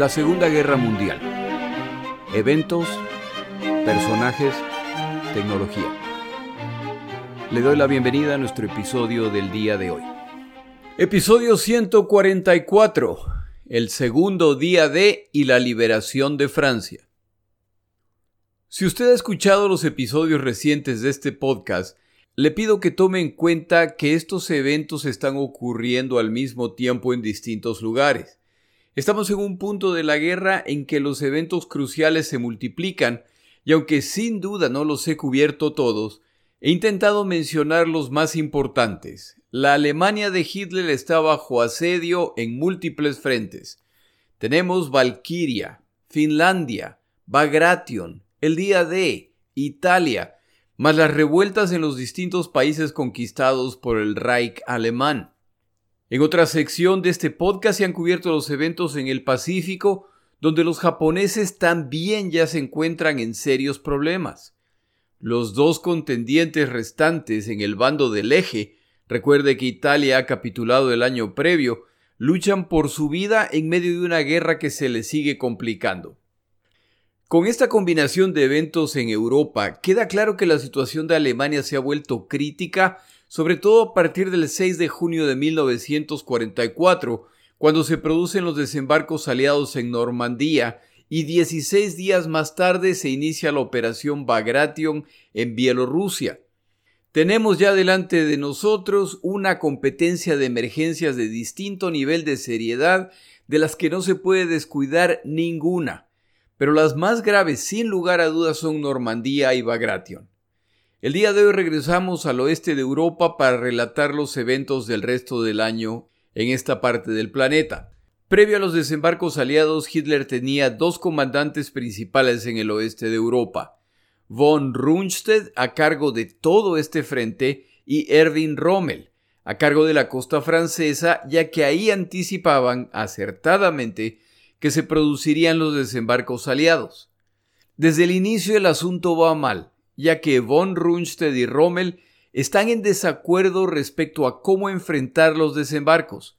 [0.00, 1.20] La Segunda Guerra Mundial.
[2.34, 2.88] Eventos,
[3.84, 4.54] personajes,
[5.34, 5.94] tecnología.
[7.50, 10.02] Le doy la bienvenida a nuestro episodio del día de hoy.
[10.96, 13.18] Episodio 144.
[13.68, 17.06] El segundo día de y la liberación de Francia.
[18.68, 21.98] Si usted ha escuchado los episodios recientes de este podcast,
[22.36, 27.20] le pido que tome en cuenta que estos eventos están ocurriendo al mismo tiempo en
[27.20, 28.39] distintos lugares.
[28.96, 33.22] Estamos en un punto de la guerra en que los eventos cruciales se multiplican
[33.64, 36.22] y aunque sin duda no los he cubierto todos,
[36.60, 39.40] he intentado mencionar los más importantes.
[39.52, 43.84] La Alemania de Hitler está bajo asedio en múltiples frentes.
[44.38, 50.34] Tenemos Valkyria, Finlandia, Bagration, el día de Italia,
[50.76, 55.32] más las revueltas en los distintos países conquistados por el Reich alemán.
[56.12, 60.08] En otra sección de este podcast se han cubierto los eventos en el Pacífico,
[60.40, 64.56] donde los japoneses también ya se encuentran en serios problemas.
[65.20, 71.04] Los dos contendientes restantes en el bando del eje, recuerde que Italia ha capitulado el
[71.04, 71.84] año previo,
[72.18, 76.18] luchan por su vida en medio de una guerra que se les sigue complicando.
[77.28, 81.76] Con esta combinación de eventos en Europa, queda claro que la situación de Alemania se
[81.76, 82.98] ha vuelto crítica,
[83.30, 87.28] sobre todo a partir del 6 de junio de 1944,
[87.58, 93.52] cuando se producen los desembarcos aliados en Normandía y 16 días más tarde se inicia
[93.52, 96.40] la operación Bagration en Bielorrusia.
[97.12, 103.12] Tenemos ya delante de nosotros una competencia de emergencias de distinto nivel de seriedad
[103.46, 106.10] de las que no se puede descuidar ninguna
[106.60, 110.28] pero las más graves sin lugar a dudas son Normandía y Bagration.
[111.02, 115.42] El día de hoy regresamos al oeste de Europa para relatar los eventos del resto
[115.42, 117.90] del año en esta parte del planeta.
[118.28, 123.78] Previo a los desembarcos aliados, Hitler tenía dos comandantes principales en el oeste de Europa,
[124.28, 129.08] von Rundstedt a cargo de todo este frente y Erwin Rommel
[129.44, 134.18] a cargo de la costa francesa, ya que ahí anticipaban acertadamente
[134.58, 137.10] que se producirían los desembarcos aliados.
[137.78, 139.69] Desde el inicio el asunto va mal,
[140.00, 142.00] ya que von Rundstedt y Rommel
[142.32, 146.38] están en desacuerdo respecto a cómo enfrentar los desembarcos.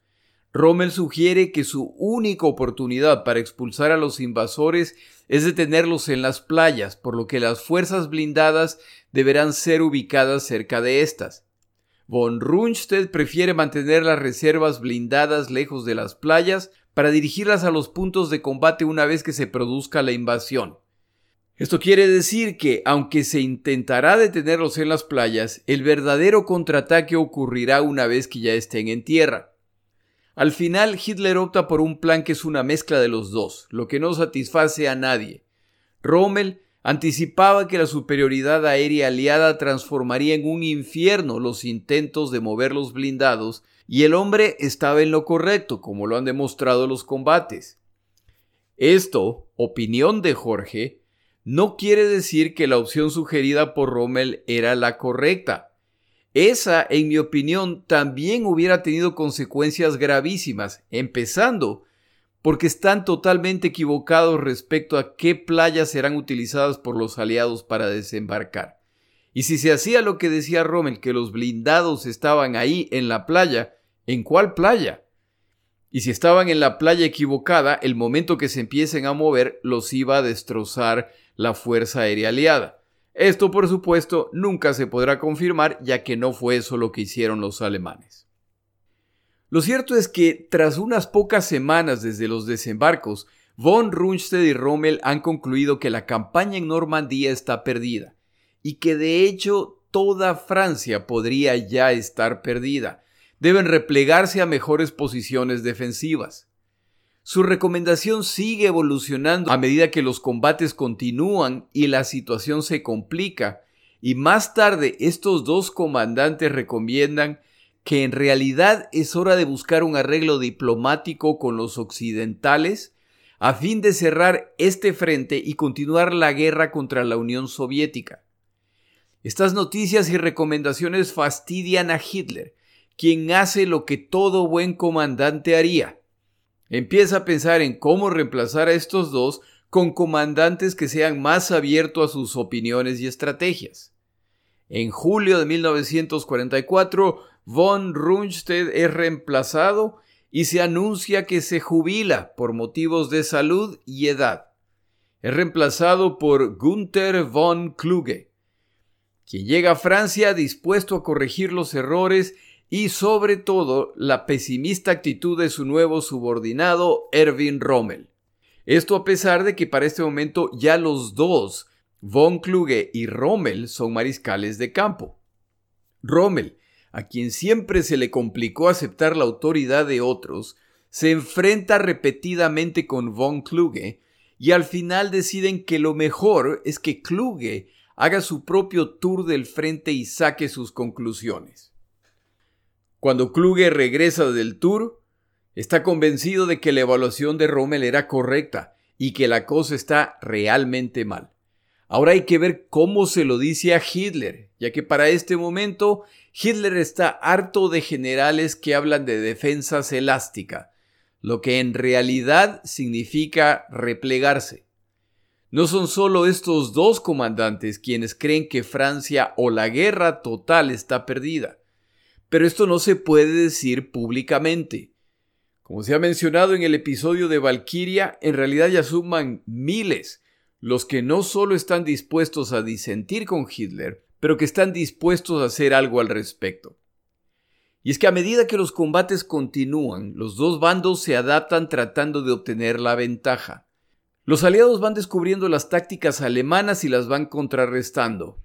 [0.53, 4.95] Rommel sugiere que su única oportunidad para expulsar a los invasores
[5.29, 8.79] es detenerlos en las playas, por lo que las fuerzas blindadas
[9.13, 11.45] deberán ser ubicadas cerca de estas.
[12.07, 17.87] Von Rundstedt prefiere mantener las reservas blindadas lejos de las playas para dirigirlas a los
[17.87, 20.77] puntos de combate una vez que se produzca la invasión.
[21.61, 27.83] Esto quiere decir que, aunque se intentará detenerlos en las playas, el verdadero contraataque ocurrirá
[27.83, 29.53] una vez que ya estén en tierra.
[30.33, 33.87] Al final, Hitler opta por un plan que es una mezcla de los dos, lo
[33.87, 35.43] que no satisface a nadie.
[36.01, 42.73] Rommel anticipaba que la superioridad aérea aliada transformaría en un infierno los intentos de mover
[42.73, 47.77] los blindados y el hombre estaba en lo correcto, como lo han demostrado los combates.
[48.77, 51.00] Esto, opinión de Jorge,
[51.43, 55.73] no quiere decir que la opción sugerida por Rommel era la correcta.
[56.33, 61.83] Esa, en mi opinión, también hubiera tenido consecuencias gravísimas, empezando
[62.41, 68.79] porque están totalmente equivocados respecto a qué playas serán utilizadas por los aliados para desembarcar.
[69.33, 73.25] Y si se hacía lo que decía Rommel, que los blindados estaban ahí en la
[73.25, 73.75] playa,
[74.07, 75.03] ¿En cuál playa?
[75.91, 79.93] Y si estaban en la playa equivocada, el momento que se empiecen a mover los
[79.93, 82.83] iba a destrozar la Fuerza Aérea Aliada.
[83.13, 87.41] Esto, por supuesto, nunca se podrá confirmar, ya que no fue eso lo que hicieron
[87.41, 88.27] los alemanes.
[89.49, 93.27] Lo cierto es que, tras unas pocas semanas desde los desembarcos,
[93.57, 98.15] von Rundstedt y Rommel han concluido que la campaña en Normandía está perdida,
[98.63, 103.03] y que de hecho toda Francia podría ya estar perdida,
[103.39, 106.47] deben replegarse a mejores posiciones defensivas.
[107.23, 113.61] Su recomendación sigue evolucionando a medida que los combates continúan y la situación se complica,
[114.01, 117.39] y más tarde estos dos comandantes recomiendan
[117.83, 122.95] que en realidad es hora de buscar un arreglo diplomático con los occidentales
[123.37, 128.23] a fin de cerrar este frente y continuar la guerra contra la Unión Soviética.
[129.23, 132.55] Estas noticias y recomendaciones fastidian a Hitler,
[132.97, 136.00] quien hace lo que todo buen comandante haría.
[136.71, 142.11] Empieza a pensar en cómo reemplazar a estos dos con comandantes que sean más abiertos
[142.11, 143.93] a sus opiniones y estrategias.
[144.69, 149.97] En julio de 1944, von Rundstedt es reemplazado
[150.31, 154.45] y se anuncia que se jubila por motivos de salud y edad.
[155.21, 158.31] Es reemplazado por Gunther von Kluge,
[159.29, 162.33] quien llega a Francia dispuesto a corregir los errores
[162.73, 168.07] y sobre todo la pesimista actitud de su nuevo subordinado Erwin Rommel.
[168.65, 171.67] Esto a pesar de que para este momento ya los dos,
[171.99, 175.19] von Kluge y Rommel, son mariscales de campo.
[176.01, 176.59] Rommel,
[176.93, 180.55] a quien siempre se le complicó aceptar la autoridad de otros,
[180.89, 183.99] se enfrenta repetidamente con von Kluge
[184.39, 187.67] y al final deciden que lo mejor es que Kluge
[187.97, 191.70] haga su propio tour del frente y saque sus conclusiones.
[193.01, 195.01] Cuando Kluge regresa del tour,
[195.55, 200.19] está convencido de que la evaluación de Rommel era correcta y que la cosa está
[200.21, 201.31] realmente mal.
[201.87, 206.03] Ahora hay que ver cómo se lo dice a Hitler, ya que para este momento
[206.31, 210.69] Hitler está harto de generales que hablan de defensas elástica,
[211.21, 214.67] lo que en realidad significa replegarse.
[215.49, 221.07] No son solo estos dos comandantes quienes creen que Francia o la guerra total está
[221.07, 221.57] perdida.
[222.31, 224.93] Pero esto no se puede decir públicamente.
[225.63, 230.23] Como se ha mencionado en el episodio de Valkyria, en realidad ya suman miles
[230.61, 235.47] los que no solo están dispuestos a disentir con Hitler, pero que están dispuestos a
[235.47, 236.77] hacer algo al respecto.
[237.83, 242.21] Y es que a medida que los combates continúan, los dos bandos se adaptan tratando
[242.21, 243.67] de obtener la ventaja.
[244.23, 248.41] Los aliados van descubriendo las tácticas alemanas y las van contrarrestando.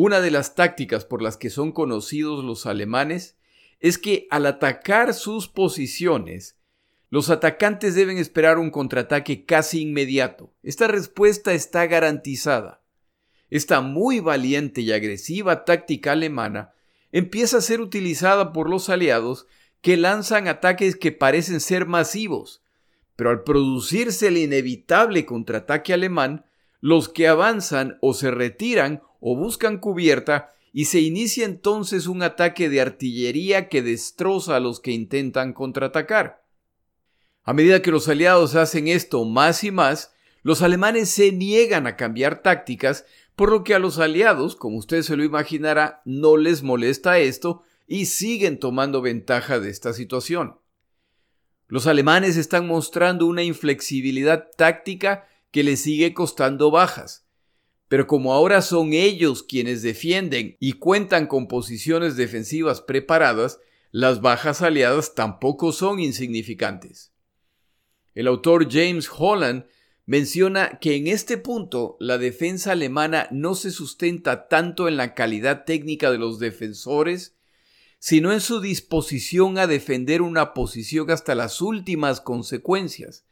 [0.00, 3.36] Una de las tácticas por las que son conocidos los alemanes
[3.80, 6.56] es que al atacar sus posiciones,
[7.10, 10.54] los atacantes deben esperar un contraataque casi inmediato.
[10.62, 12.80] Esta respuesta está garantizada.
[13.50, 16.74] Esta muy valiente y agresiva táctica alemana
[17.10, 19.48] empieza a ser utilizada por los aliados
[19.80, 22.62] que lanzan ataques que parecen ser masivos,
[23.16, 26.47] pero al producirse el inevitable contraataque alemán,
[26.80, 32.68] los que avanzan o se retiran o buscan cubierta y se inicia entonces un ataque
[32.68, 36.44] de artillería que destroza a los que intentan contraatacar.
[37.42, 41.96] A medida que los aliados hacen esto más y más, los alemanes se niegan a
[41.96, 46.62] cambiar tácticas, por lo que a los aliados, como usted se lo imaginará, no les
[46.62, 50.58] molesta esto y siguen tomando ventaja de esta situación.
[51.66, 57.26] Los alemanes están mostrando una inflexibilidad táctica que les sigue costando bajas,
[57.88, 63.58] pero como ahora son ellos quienes defienden y cuentan con posiciones defensivas preparadas,
[63.90, 67.14] las bajas aliadas tampoco son insignificantes.
[68.14, 69.64] El autor James Holland
[70.04, 75.64] menciona que en este punto la defensa alemana no se sustenta tanto en la calidad
[75.64, 77.36] técnica de los defensores,
[77.98, 83.26] sino en su disposición a defender una posición hasta las últimas consecuencias,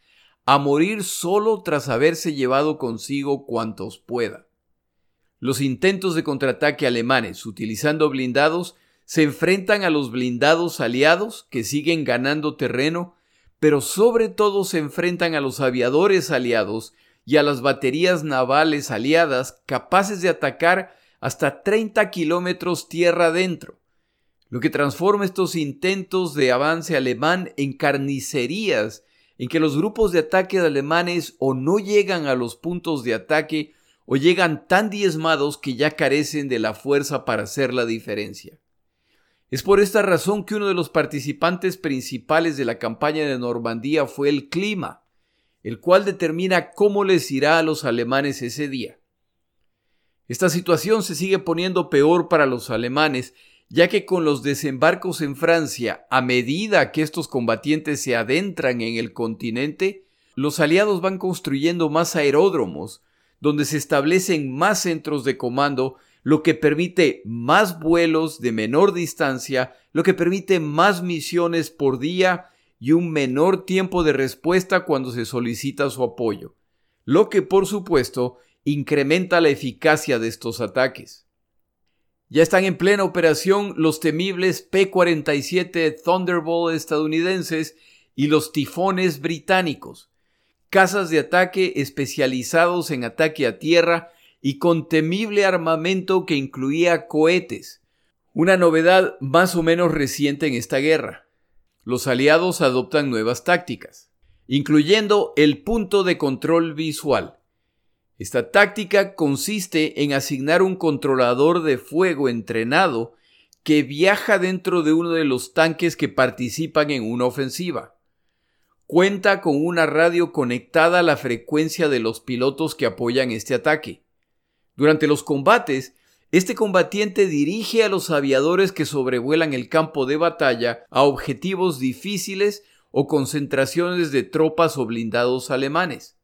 [0.49, 4.47] a morir solo tras haberse llevado consigo cuantos pueda.
[5.41, 12.05] Los intentos de contraataque alemanes utilizando blindados se enfrentan a los blindados aliados que siguen
[12.05, 13.17] ganando terreno,
[13.59, 16.95] pero sobre todo se enfrentan a los aviadores aliados
[17.25, 23.81] y a las baterías navales aliadas capaces de atacar hasta 30 kilómetros tierra adentro,
[24.49, 29.03] lo que transforma estos intentos de avance alemán en carnicerías
[29.39, 33.75] en que los grupos de ataque alemanes o no llegan a los puntos de ataque
[34.07, 38.59] o llegan tan diezmados que ya carecen de la fuerza para hacer la diferencia.
[39.51, 44.07] Es por esta razón que uno de los participantes principales de la campaña de Normandía
[44.07, 45.05] fue el clima,
[45.63, 48.99] el cual determina cómo les irá a los alemanes ese día.
[50.29, 53.35] Esta situación se sigue poniendo peor para los alemanes,
[53.69, 58.97] ya que con los desembarcos en Francia, a medida que estos combatientes se adentran en
[58.97, 60.05] el continente,
[60.35, 63.03] los aliados van construyendo más aeródromos,
[63.41, 69.75] donde se establecen más centros de comando, lo que permite más vuelos de menor distancia,
[69.93, 72.47] lo que permite más misiones por día
[72.79, 76.55] y un menor tiempo de respuesta cuando se solicita su apoyo,
[77.05, 81.26] lo que por supuesto incrementa la eficacia de estos ataques.
[82.29, 87.77] Ya están en plena operación los temibles P-47 Thunderbolt estadounidenses
[88.17, 90.11] y los tifones británicos,
[90.69, 94.11] cazas de ataque especializados en ataque a tierra
[94.43, 97.83] y con temible armamento que incluía cohetes,
[98.33, 101.29] una novedad más o menos reciente en esta guerra.
[101.85, 104.11] Los aliados adoptan nuevas tácticas,
[104.49, 107.36] incluyendo el punto de control visual.
[108.19, 113.15] Esta táctica consiste en asignar un controlador de fuego entrenado
[113.63, 117.95] que viaja dentro de uno de los tanques que participan en una ofensiva.
[118.87, 124.05] cuenta con una radio conectada a la frecuencia de los pilotos que apoyan este ataque.
[124.77, 125.97] Durante los combates,
[126.31, 132.63] este combatiente dirige a los aviadores que sobrevuelan el campo de batalla a objetivos difíciles
[132.93, 136.17] o concentraciones de tropas o blindados alemanes.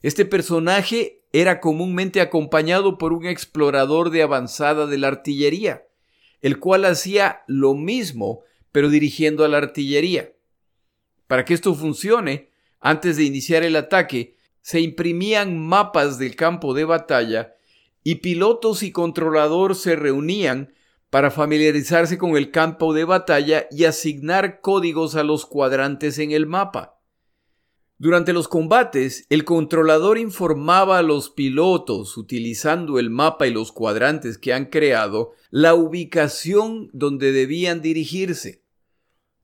[0.00, 5.84] Este personaje era comúnmente acompañado por un explorador de avanzada de la artillería,
[6.40, 10.32] el cual hacía lo mismo pero dirigiendo a la artillería.
[11.26, 16.84] Para que esto funcione, antes de iniciar el ataque, se imprimían mapas del campo de
[16.84, 17.54] batalla
[18.02, 20.72] y pilotos y controlador se reunían
[21.10, 26.46] para familiarizarse con el campo de batalla y asignar códigos a los cuadrantes en el
[26.46, 26.99] mapa.
[28.00, 34.38] Durante los combates, el controlador informaba a los pilotos, utilizando el mapa y los cuadrantes
[34.38, 38.64] que han creado, la ubicación donde debían dirigirse.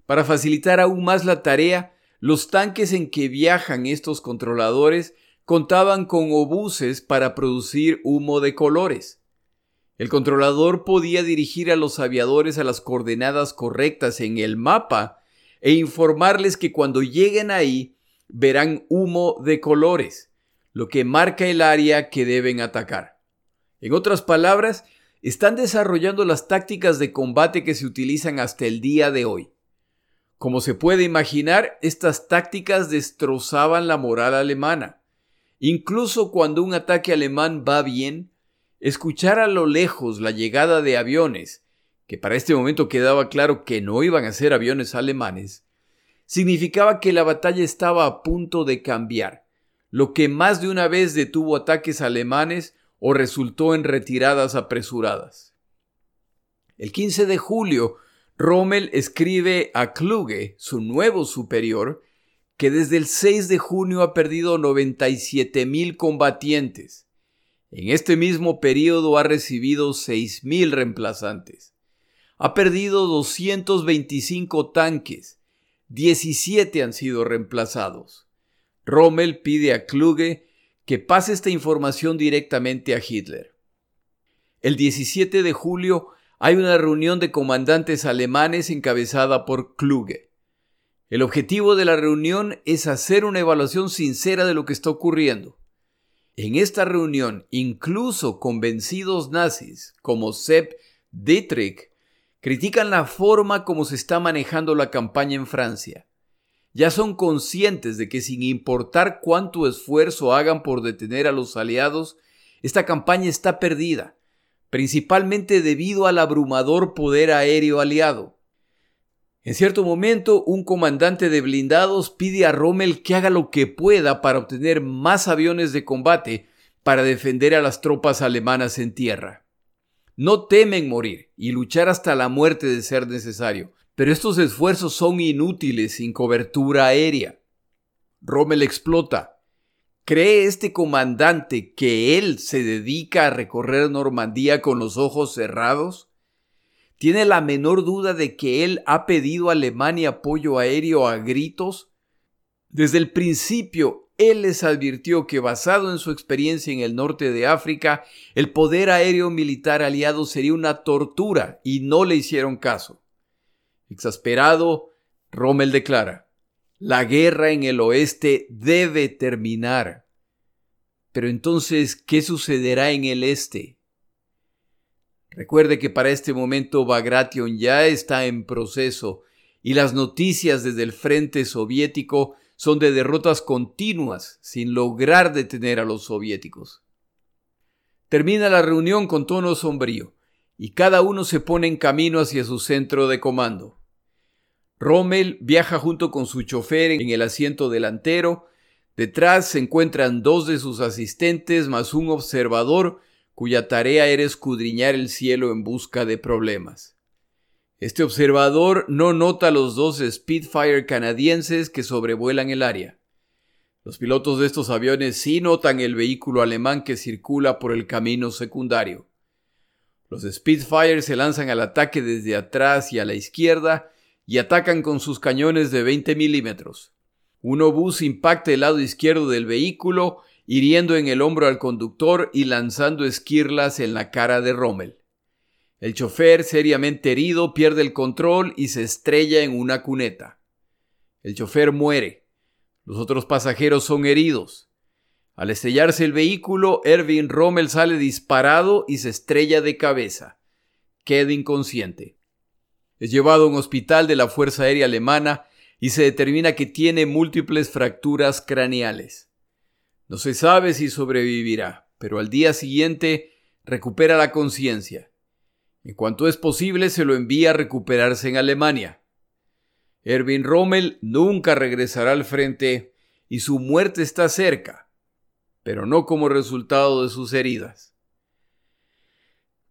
[0.07, 5.13] Para facilitar aún más la tarea, los tanques en que viajan estos controladores
[5.45, 9.21] contaban con obuses para producir humo de colores.
[9.99, 15.19] El controlador podía dirigir a los aviadores a las coordenadas correctas en el mapa
[15.61, 17.96] e informarles que cuando lleguen ahí
[18.29, 20.31] verán humo de colores,
[20.73, 23.19] lo que marca el área que deben atacar.
[23.81, 24.85] En otras palabras,
[25.23, 29.51] están desarrollando las tácticas de combate que se utilizan hasta el día de hoy.
[30.39, 35.01] Como se puede imaginar, estas tácticas destrozaban la moral alemana.
[35.59, 38.31] Incluso cuando un ataque alemán va bien,
[38.79, 41.65] escuchar a lo lejos la llegada de aviones,
[42.07, 45.66] que para este momento quedaba claro que no iban a ser aviones alemanes,
[46.27, 49.47] significaba que la batalla estaba a punto de cambiar,
[49.91, 55.55] lo que más de una vez detuvo ataques alemanes o resultó en retiradas apresuradas.
[56.77, 57.97] El 15 de julio,
[58.37, 62.03] Rommel escribe a Kluge, su nuevo superior,
[62.57, 67.07] que desde el 6 de junio ha perdido 97 mil combatientes.
[67.71, 71.75] En este mismo periodo ha recibido 6 mil reemplazantes.
[72.39, 75.36] Ha perdido 225 tanques,
[75.89, 78.29] 17 han sido reemplazados.
[78.85, 80.49] Rommel pide a Kluge
[80.85, 83.57] que pase esta información directamente a Hitler.
[84.63, 90.31] El 17 de julio hay una reunión de comandantes alemanes encabezada por Kluge.
[91.09, 95.59] El objetivo de la reunión es hacer una evaluación sincera de lo que está ocurriendo.
[96.35, 100.73] En esta reunión, incluso convencidos nazis como Sepp
[101.11, 101.91] Dietrich
[102.41, 106.07] critican la forma como se está manejando la campaña en Francia.
[106.73, 112.19] Ya son conscientes de que sin importar cuánto esfuerzo hagan por detener a los aliados,
[112.63, 114.17] esta campaña está perdida,
[114.69, 118.37] principalmente debido al abrumador poder aéreo aliado.
[119.43, 124.21] En cierto momento, un comandante de blindados pide a Rommel que haga lo que pueda
[124.21, 126.49] para obtener más aviones de combate
[126.83, 129.46] para defender a las tropas alemanas en tierra.
[130.17, 135.21] No temen morir y luchar hasta la muerte de ser necesario, pero estos esfuerzos son
[135.21, 137.39] inútiles sin cobertura aérea.
[138.23, 139.43] Rommel explota.
[140.07, 146.09] ¿Cree este comandante que él se dedica a recorrer Normandía con los ojos cerrados?
[146.97, 151.91] ¿Tiene la menor duda de que él ha pedido a Alemania apoyo aéreo a gritos?
[152.71, 157.47] Desde el principio él les advirtió que basado en su experiencia en el norte de
[157.47, 158.05] África,
[158.35, 163.03] el poder aéreo militar aliado sería una tortura y no le hicieron caso.
[163.91, 164.93] Exasperado,
[165.31, 166.29] Rommel declara,
[166.79, 170.07] la guerra en el oeste debe terminar.
[171.13, 173.79] Pero entonces, ¿qué sucederá en el este?
[175.31, 179.23] Recuerde que para este momento Bagration ya está en proceso
[179.63, 185.85] y las noticias desde el frente soviético son de derrotas continuas sin lograr detener a
[185.85, 186.83] los soviéticos.
[188.09, 190.15] Termina la reunión con tono sombrío
[190.59, 193.79] y cada uno se pone en camino hacia su centro de comando.
[194.79, 198.47] Rommel viaja junto con su chofer en el asiento delantero.
[198.97, 203.01] Detrás se encuentran dos de sus asistentes más un observador
[203.35, 206.96] cuya tarea era escudriñar el cielo en busca de problemas.
[207.79, 212.99] Este observador no nota los dos Spitfire canadienses que sobrevuelan el área.
[213.85, 218.31] Los pilotos de estos aviones sí notan el vehículo alemán que circula por el camino
[218.31, 219.07] secundario.
[220.09, 223.93] Los Spitfire se lanzan al ataque desde atrás y a la izquierda
[224.25, 226.95] y atacan con sus cañones de 20 milímetros.
[227.43, 232.45] Un obús impacta el lado izquierdo del vehículo, hiriendo en el hombro al conductor y
[232.45, 234.97] lanzando esquirlas en la cara de Rommel.
[235.79, 240.41] El chofer, seriamente herido, pierde el control y se estrella en una cuneta.
[241.23, 242.25] El chofer muere,
[242.85, 244.71] Los otros pasajeros son heridos.
[245.35, 250.39] Al estrellarse el vehículo, Erwin Rommel sale disparado y se estrella de cabeza.
[251.05, 252.17] Queda inconsciente.
[253.01, 255.47] Es llevado a un hospital de la Fuerza Aérea Alemana
[255.81, 259.29] y se determina que tiene múltiples fracturas craneales.
[260.09, 263.33] No se sabe si sobrevivirá, pero al día siguiente
[263.65, 265.11] recupera la conciencia.
[265.87, 269.01] En cuanto es posible, se lo envía a recuperarse en Alemania.
[270.03, 272.93] Erwin Rommel nunca regresará al frente
[273.29, 274.91] y su muerte está cerca,
[275.63, 277.95] pero no como resultado de sus heridas.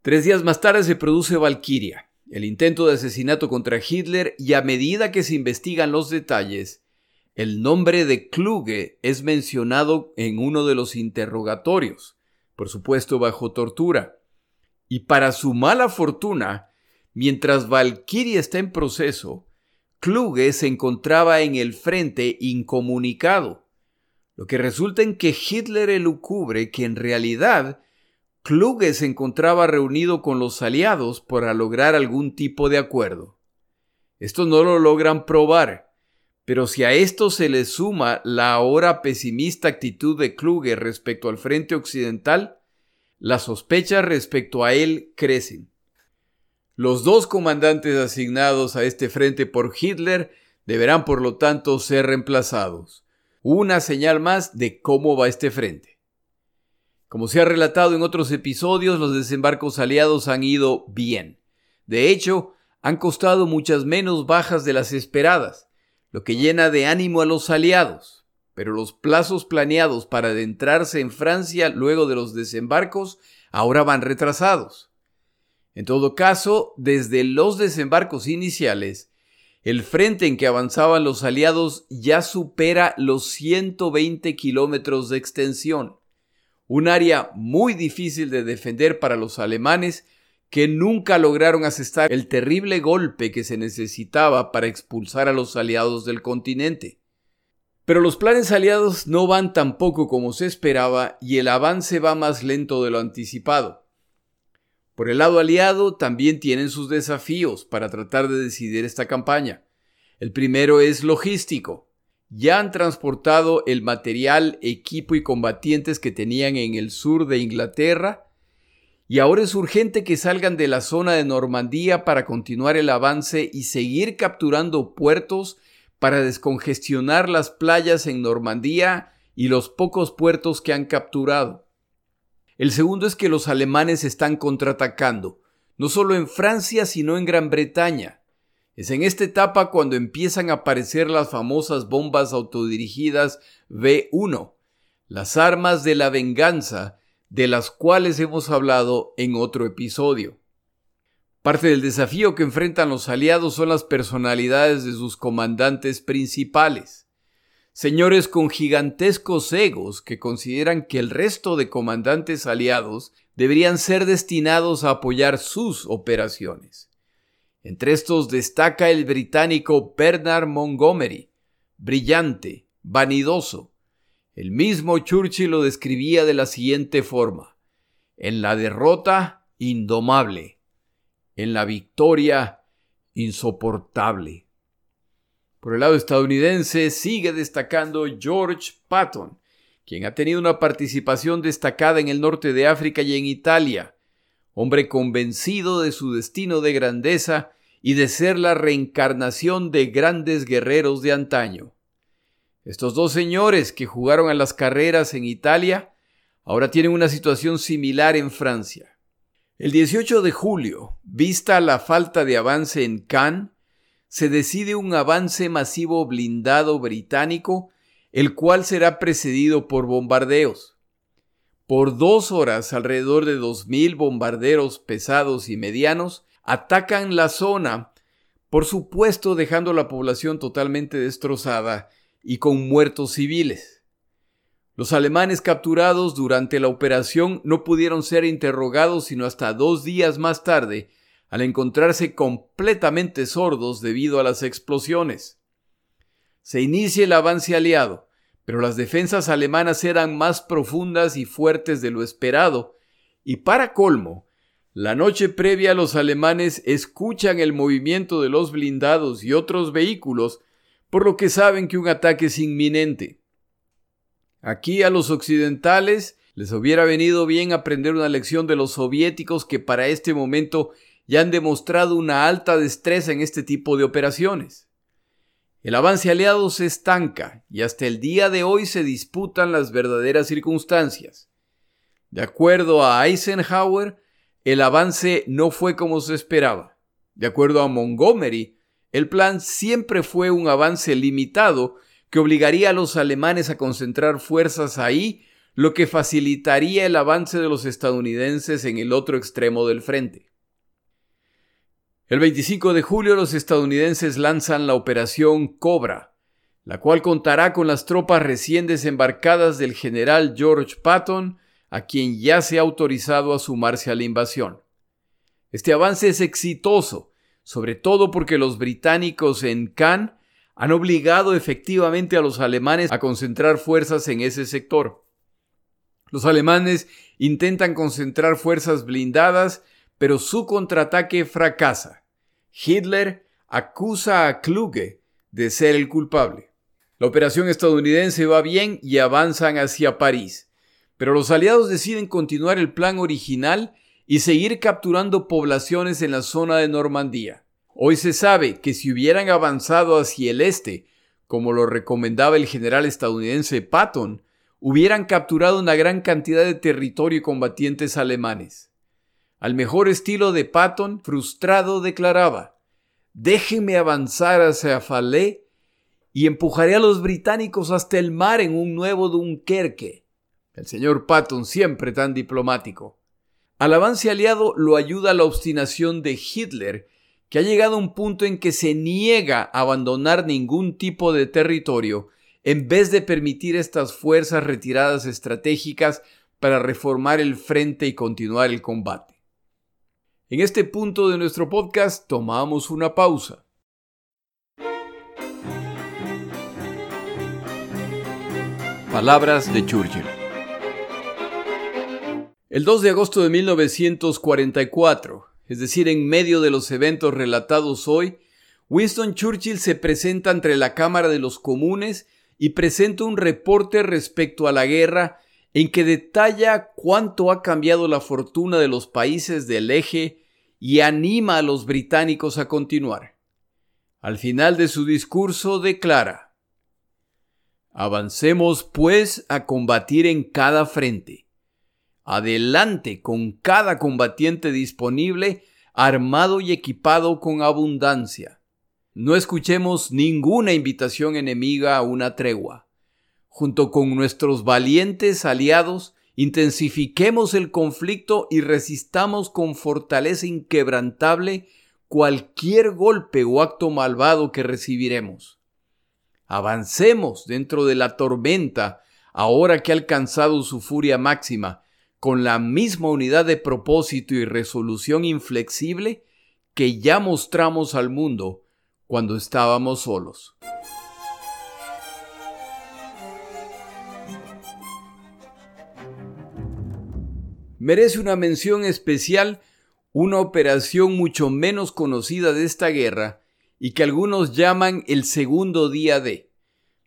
[0.01, 4.62] Tres días más tarde se produce Valkyria, el intento de asesinato contra Hitler y a
[4.62, 6.86] medida que se investigan los detalles,
[7.34, 12.15] el nombre de Kluge es mencionado en uno de los interrogatorios,
[12.55, 14.22] por supuesto bajo tortura.
[14.88, 16.70] Y para su mala fortuna,
[17.13, 19.48] mientras Valkyrie está en proceso,
[20.00, 23.68] Kluge se encontraba en el frente incomunicado,
[24.36, 27.82] lo que resulta en que Hitler elucubre que en realidad
[28.44, 33.39] Kluge se encontraba reunido con los aliados para lograr algún tipo de acuerdo.
[34.20, 35.92] Esto no lo logran probar,
[36.46, 41.39] pero si a esto se le suma la ahora pesimista actitud de Kluge respecto al
[41.39, 42.54] frente occidental,
[43.25, 45.67] las sospechas respecto a él crecen.
[46.75, 50.32] Los dos comandantes asignados a este frente por Hitler
[50.67, 53.03] deberán por lo tanto ser reemplazados.
[53.41, 55.98] Una señal más de cómo va este frente.
[57.08, 61.39] Como se ha relatado en otros episodios, los desembarcos aliados han ido bien.
[61.88, 62.53] De hecho,
[62.84, 65.67] han costado muchas menos bajas de las esperadas,
[66.12, 68.14] lo que llena de ánimo a los aliados.
[68.55, 73.19] Pero los plazos planeados para adentrarse en Francia luego de los desembarcos
[73.51, 74.91] ahora van retrasados.
[75.75, 79.12] En todo caso, desde los desembarcos iniciales,
[79.62, 85.98] el frente en que avanzaban los aliados ya supera los 120 kilómetros de extensión
[86.68, 90.05] un área muy difícil de defender para los alemanes
[90.50, 96.05] que nunca lograron asestar el terrible golpe que se necesitaba para expulsar a los aliados
[96.05, 97.00] del continente.
[97.85, 102.15] Pero los planes aliados no van tan poco como se esperaba y el avance va
[102.15, 103.85] más lento de lo anticipado.
[104.95, 109.63] Por el lado aliado también tienen sus desafíos para tratar de decidir esta campaña.
[110.19, 111.85] El primero es logístico
[112.29, 118.27] ya han transportado el material, equipo y combatientes que tenían en el sur de Inglaterra
[119.07, 123.50] y ahora es urgente que salgan de la zona de Normandía para continuar el avance
[123.53, 125.57] y seguir capturando puertos
[126.00, 131.68] para descongestionar las playas en Normandía y los pocos puertos que han capturado.
[132.58, 135.42] El segundo es que los alemanes están contraatacando,
[135.77, 138.22] no solo en Francia, sino en Gran Bretaña.
[138.75, 144.53] Es en esta etapa cuando empiezan a aparecer las famosas bombas autodirigidas V1,
[145.08, 146.98] las armas de la venganza,
[147.29, 150.38] de las cuales hemos hablado en otro episodio.
[151.46, 157.08] Parte del desafío que enfrentan los aliados son las personalidades de sus comandantes principales.
[157.72, 164.84] Señores con gigantescos egos que consideran que el resto de comandantes aliados deberían ser destinados
[164.84, 166.90] a apoyar sus operaciones.
[167.62, 171.29] Entre estos destaca el británico Bernard Montgomery,
[171.77, 173.72] brillante, vanidoso.
[174.34, 177.55] El mismo Churchill lo describía de la siguiente forma.
[178.18, 180.54] En la derrota, indomable.
[181.35, 182.61] En la victoria,
[183.13, 184.48] insoportable.
[185.59, 189.37] Por el lado estadounidense sigue destacando George Patton,
[189.85, 193.95] quien ha tenido una participación destacada en el norte de África y en Italia,
[194.53, 201.01] hombre convencido de su destino de grandeza y de ser la reencarnación de grandes guerreros
[201.01, 201.74] de antaño.
[202.63, 205.93] Estos dos señores que jugaron a las carreras en Italia
[206.45, 208.95] ahora tienen una situación similar en Francia.
[209.57, 213.51] El 18 de julio, vista la falta de avance en Cannes,
[214.09, 217.70] se decide un avance masivo blindado británico,
[218.11, 220.75] el cual será precedido por bombardeos.
[221.68, 227.94] Por dos horas, alrededor de 2.000 bombarderos pesados y medianos atacan la zona,
[228.50, 231.87] por supuesto dejando la población totalmente destrozada
[232.22, 233.75] y con muertos civiles.
[234.77, 240.44] Los alemanes capturados durante la operación no pudieron ser interrogados sino hasta dos días más
[240.44, 240.90] tarde,
[241.29, 245.40] al encontrarse completamente sordos debido a las explosiones.
[246.42, 248.09] Se inicia el avance aliado,
[248.44, 252.77] pero las defensas alemanas eran más profundas y fuertes de lo esperado,
[253.24, 254.27] y para colmo,
[254.74, 260.42] la noche previa los alemanes escuchan el movimiento de los blindados y otros vehículos,
[260.90, 263.22] por lo que saben que un ataque es inminente.
[264.48, 269.58] Aquí a los occidentales les hubiera venido bien aprender una lección de los soviéticos que
[269.58, 270.70] para este momento
[271.08, 274.70] ya han demostrado una alta destreza en este tipo de operaciones.
[275.64, 280.27] El avance aliado se estanca y hasta el día de hoy se disputan las verdaderas
[280.27, 281.27] circunstancias.
[282.12, 284.00] De acuerdo a Eisenhower,
[284.44, 286.77] el avance no fue como se esperaba.
[287.16, 288.60] De acuerdo a Montgomery,
[288.92, 291.77] el plan siempre fue un avance limitado
[292.16, 297.50] que obligaría a los alemanes a concentrar fuerzas ahí lo que facilitaría el avance de
[297.50, 300.32] los estadounidenses en el otro extremo del frente.
[302.08, 306.16] El 25 de julio los estadounidenses lanzan la Operación Cobra,
[306.64, 311.38] la cual contará con las tropas recién desembarcadas del general George Patton,
[311.70, 314.62] a quien ya se ha autorizado a sumarse a la invasión.
[315.51, 317.12] Este avance es exitoso,
[317.44, 320.15] sobre todo porque los británicos en Cannes
[320.55, 325.05] han obligado efectivamente a los alemanes a concentrar fuerzas en ese sector.
[326.11, 326.87] Los alemanes
[327.18, 329.63] intentan concentrar fuerzas blindadas,
[329.98, 332.03] pero su contraataque fracasa.
[332.51, 336.51] Hitler acusa a Kluge de ser el culpable.
[336.98, 340.50] La operación estadounidense va bien y avanzan hacia París,
[340.96, 343.75] pero los aliados deciden continuar el plan original
[344.07, 347.45] y seguir capturando poblaciones en la zona de Normandía.
[347.77, 350.85] Hoy se sabe que si hubieran avanzado hacia el este,
[351.27, 354.24] como lo recomendaba el general estadounidense Patton,
[354.61, 358.72] hubieran capturado una gran cantidad de territorio y combatientes alemanes.
[359.42, 362.57] Al mejor estilo de Patton, frustrado, declaraba,
[363.14, 365.40] déjenme avanzar hacia Fallais
[366.14, 370.05] y empujaré a los británicos hasta el mar en un nuevo Dunkerque.
[370.53, 372.98] El señor Patton, siempre tan diplomático.
[373.59, 376.88] Al avance aliado lo ayuda la obstinación de Hitler,
[377.29, 381.25] que ha llegado a un punto en que se niega a abandonar ningún tipo de
[381.25, 382.09] territorio
[382.44, 386.03] en vez de permitir estas fuerzas retiradas estratégicas
[386.40, 389.16] para reformar el frente y continuar el combate.
[390.29, 393.46] En este punto de nuestro podcast tomamos una pausa.
[398.92, 400.05] Palabras de Churchill.
[402.50, 408.18] El 2 de agosto de 1944, es decir, en medio de los eventos relatados hoy,
[408.70, 414.48] Winston Churchill se presenta entre la Cámara de los Comunes y presenta un reporte respecto
[414.48, 415.20] a la guerra
[415.53, 420.25] en que detalla cuánto ha cambiado la fortuna de los países del eje
[420.60, 423.16] y anima a los británicos a continuar.
[424.01, 426.34] Al final de su discurso declara,
[427.72, 431.25] Avancemos pues a combatir en cada frente.
[432.05, 438.39] Adelante con cada combatiente disponible, armado y equipado con abundancia
[438.96, 442.70] no escuchemos ninguna invitación enemiga a una tregua.
[443.27, 451.50] Junto con nuestros valientes aliados, intensifiquemos el conflicto y resistamos con fortaleza inquebrantable
[451.89, 455.41] cualquier golpe o acto malvado que recibiremos.
[456.25, 461.63] Avancemos dentro de la tormenta, ahora que ha alcanzado su furia máxima,
[462.05, 466.03] con la misma unidad de propósito y resolución inflexible
[466.53, 468.44] que ya mostramos al mundo
[468.85, 470.37] cuando estábamos solos.
[477.57, 479.41] Merece una mención especial
[479.91, 483.20] una operación mucho menos conocida de esta guerra
[483.57, 486.29] y que algunos llaman el segundo día de.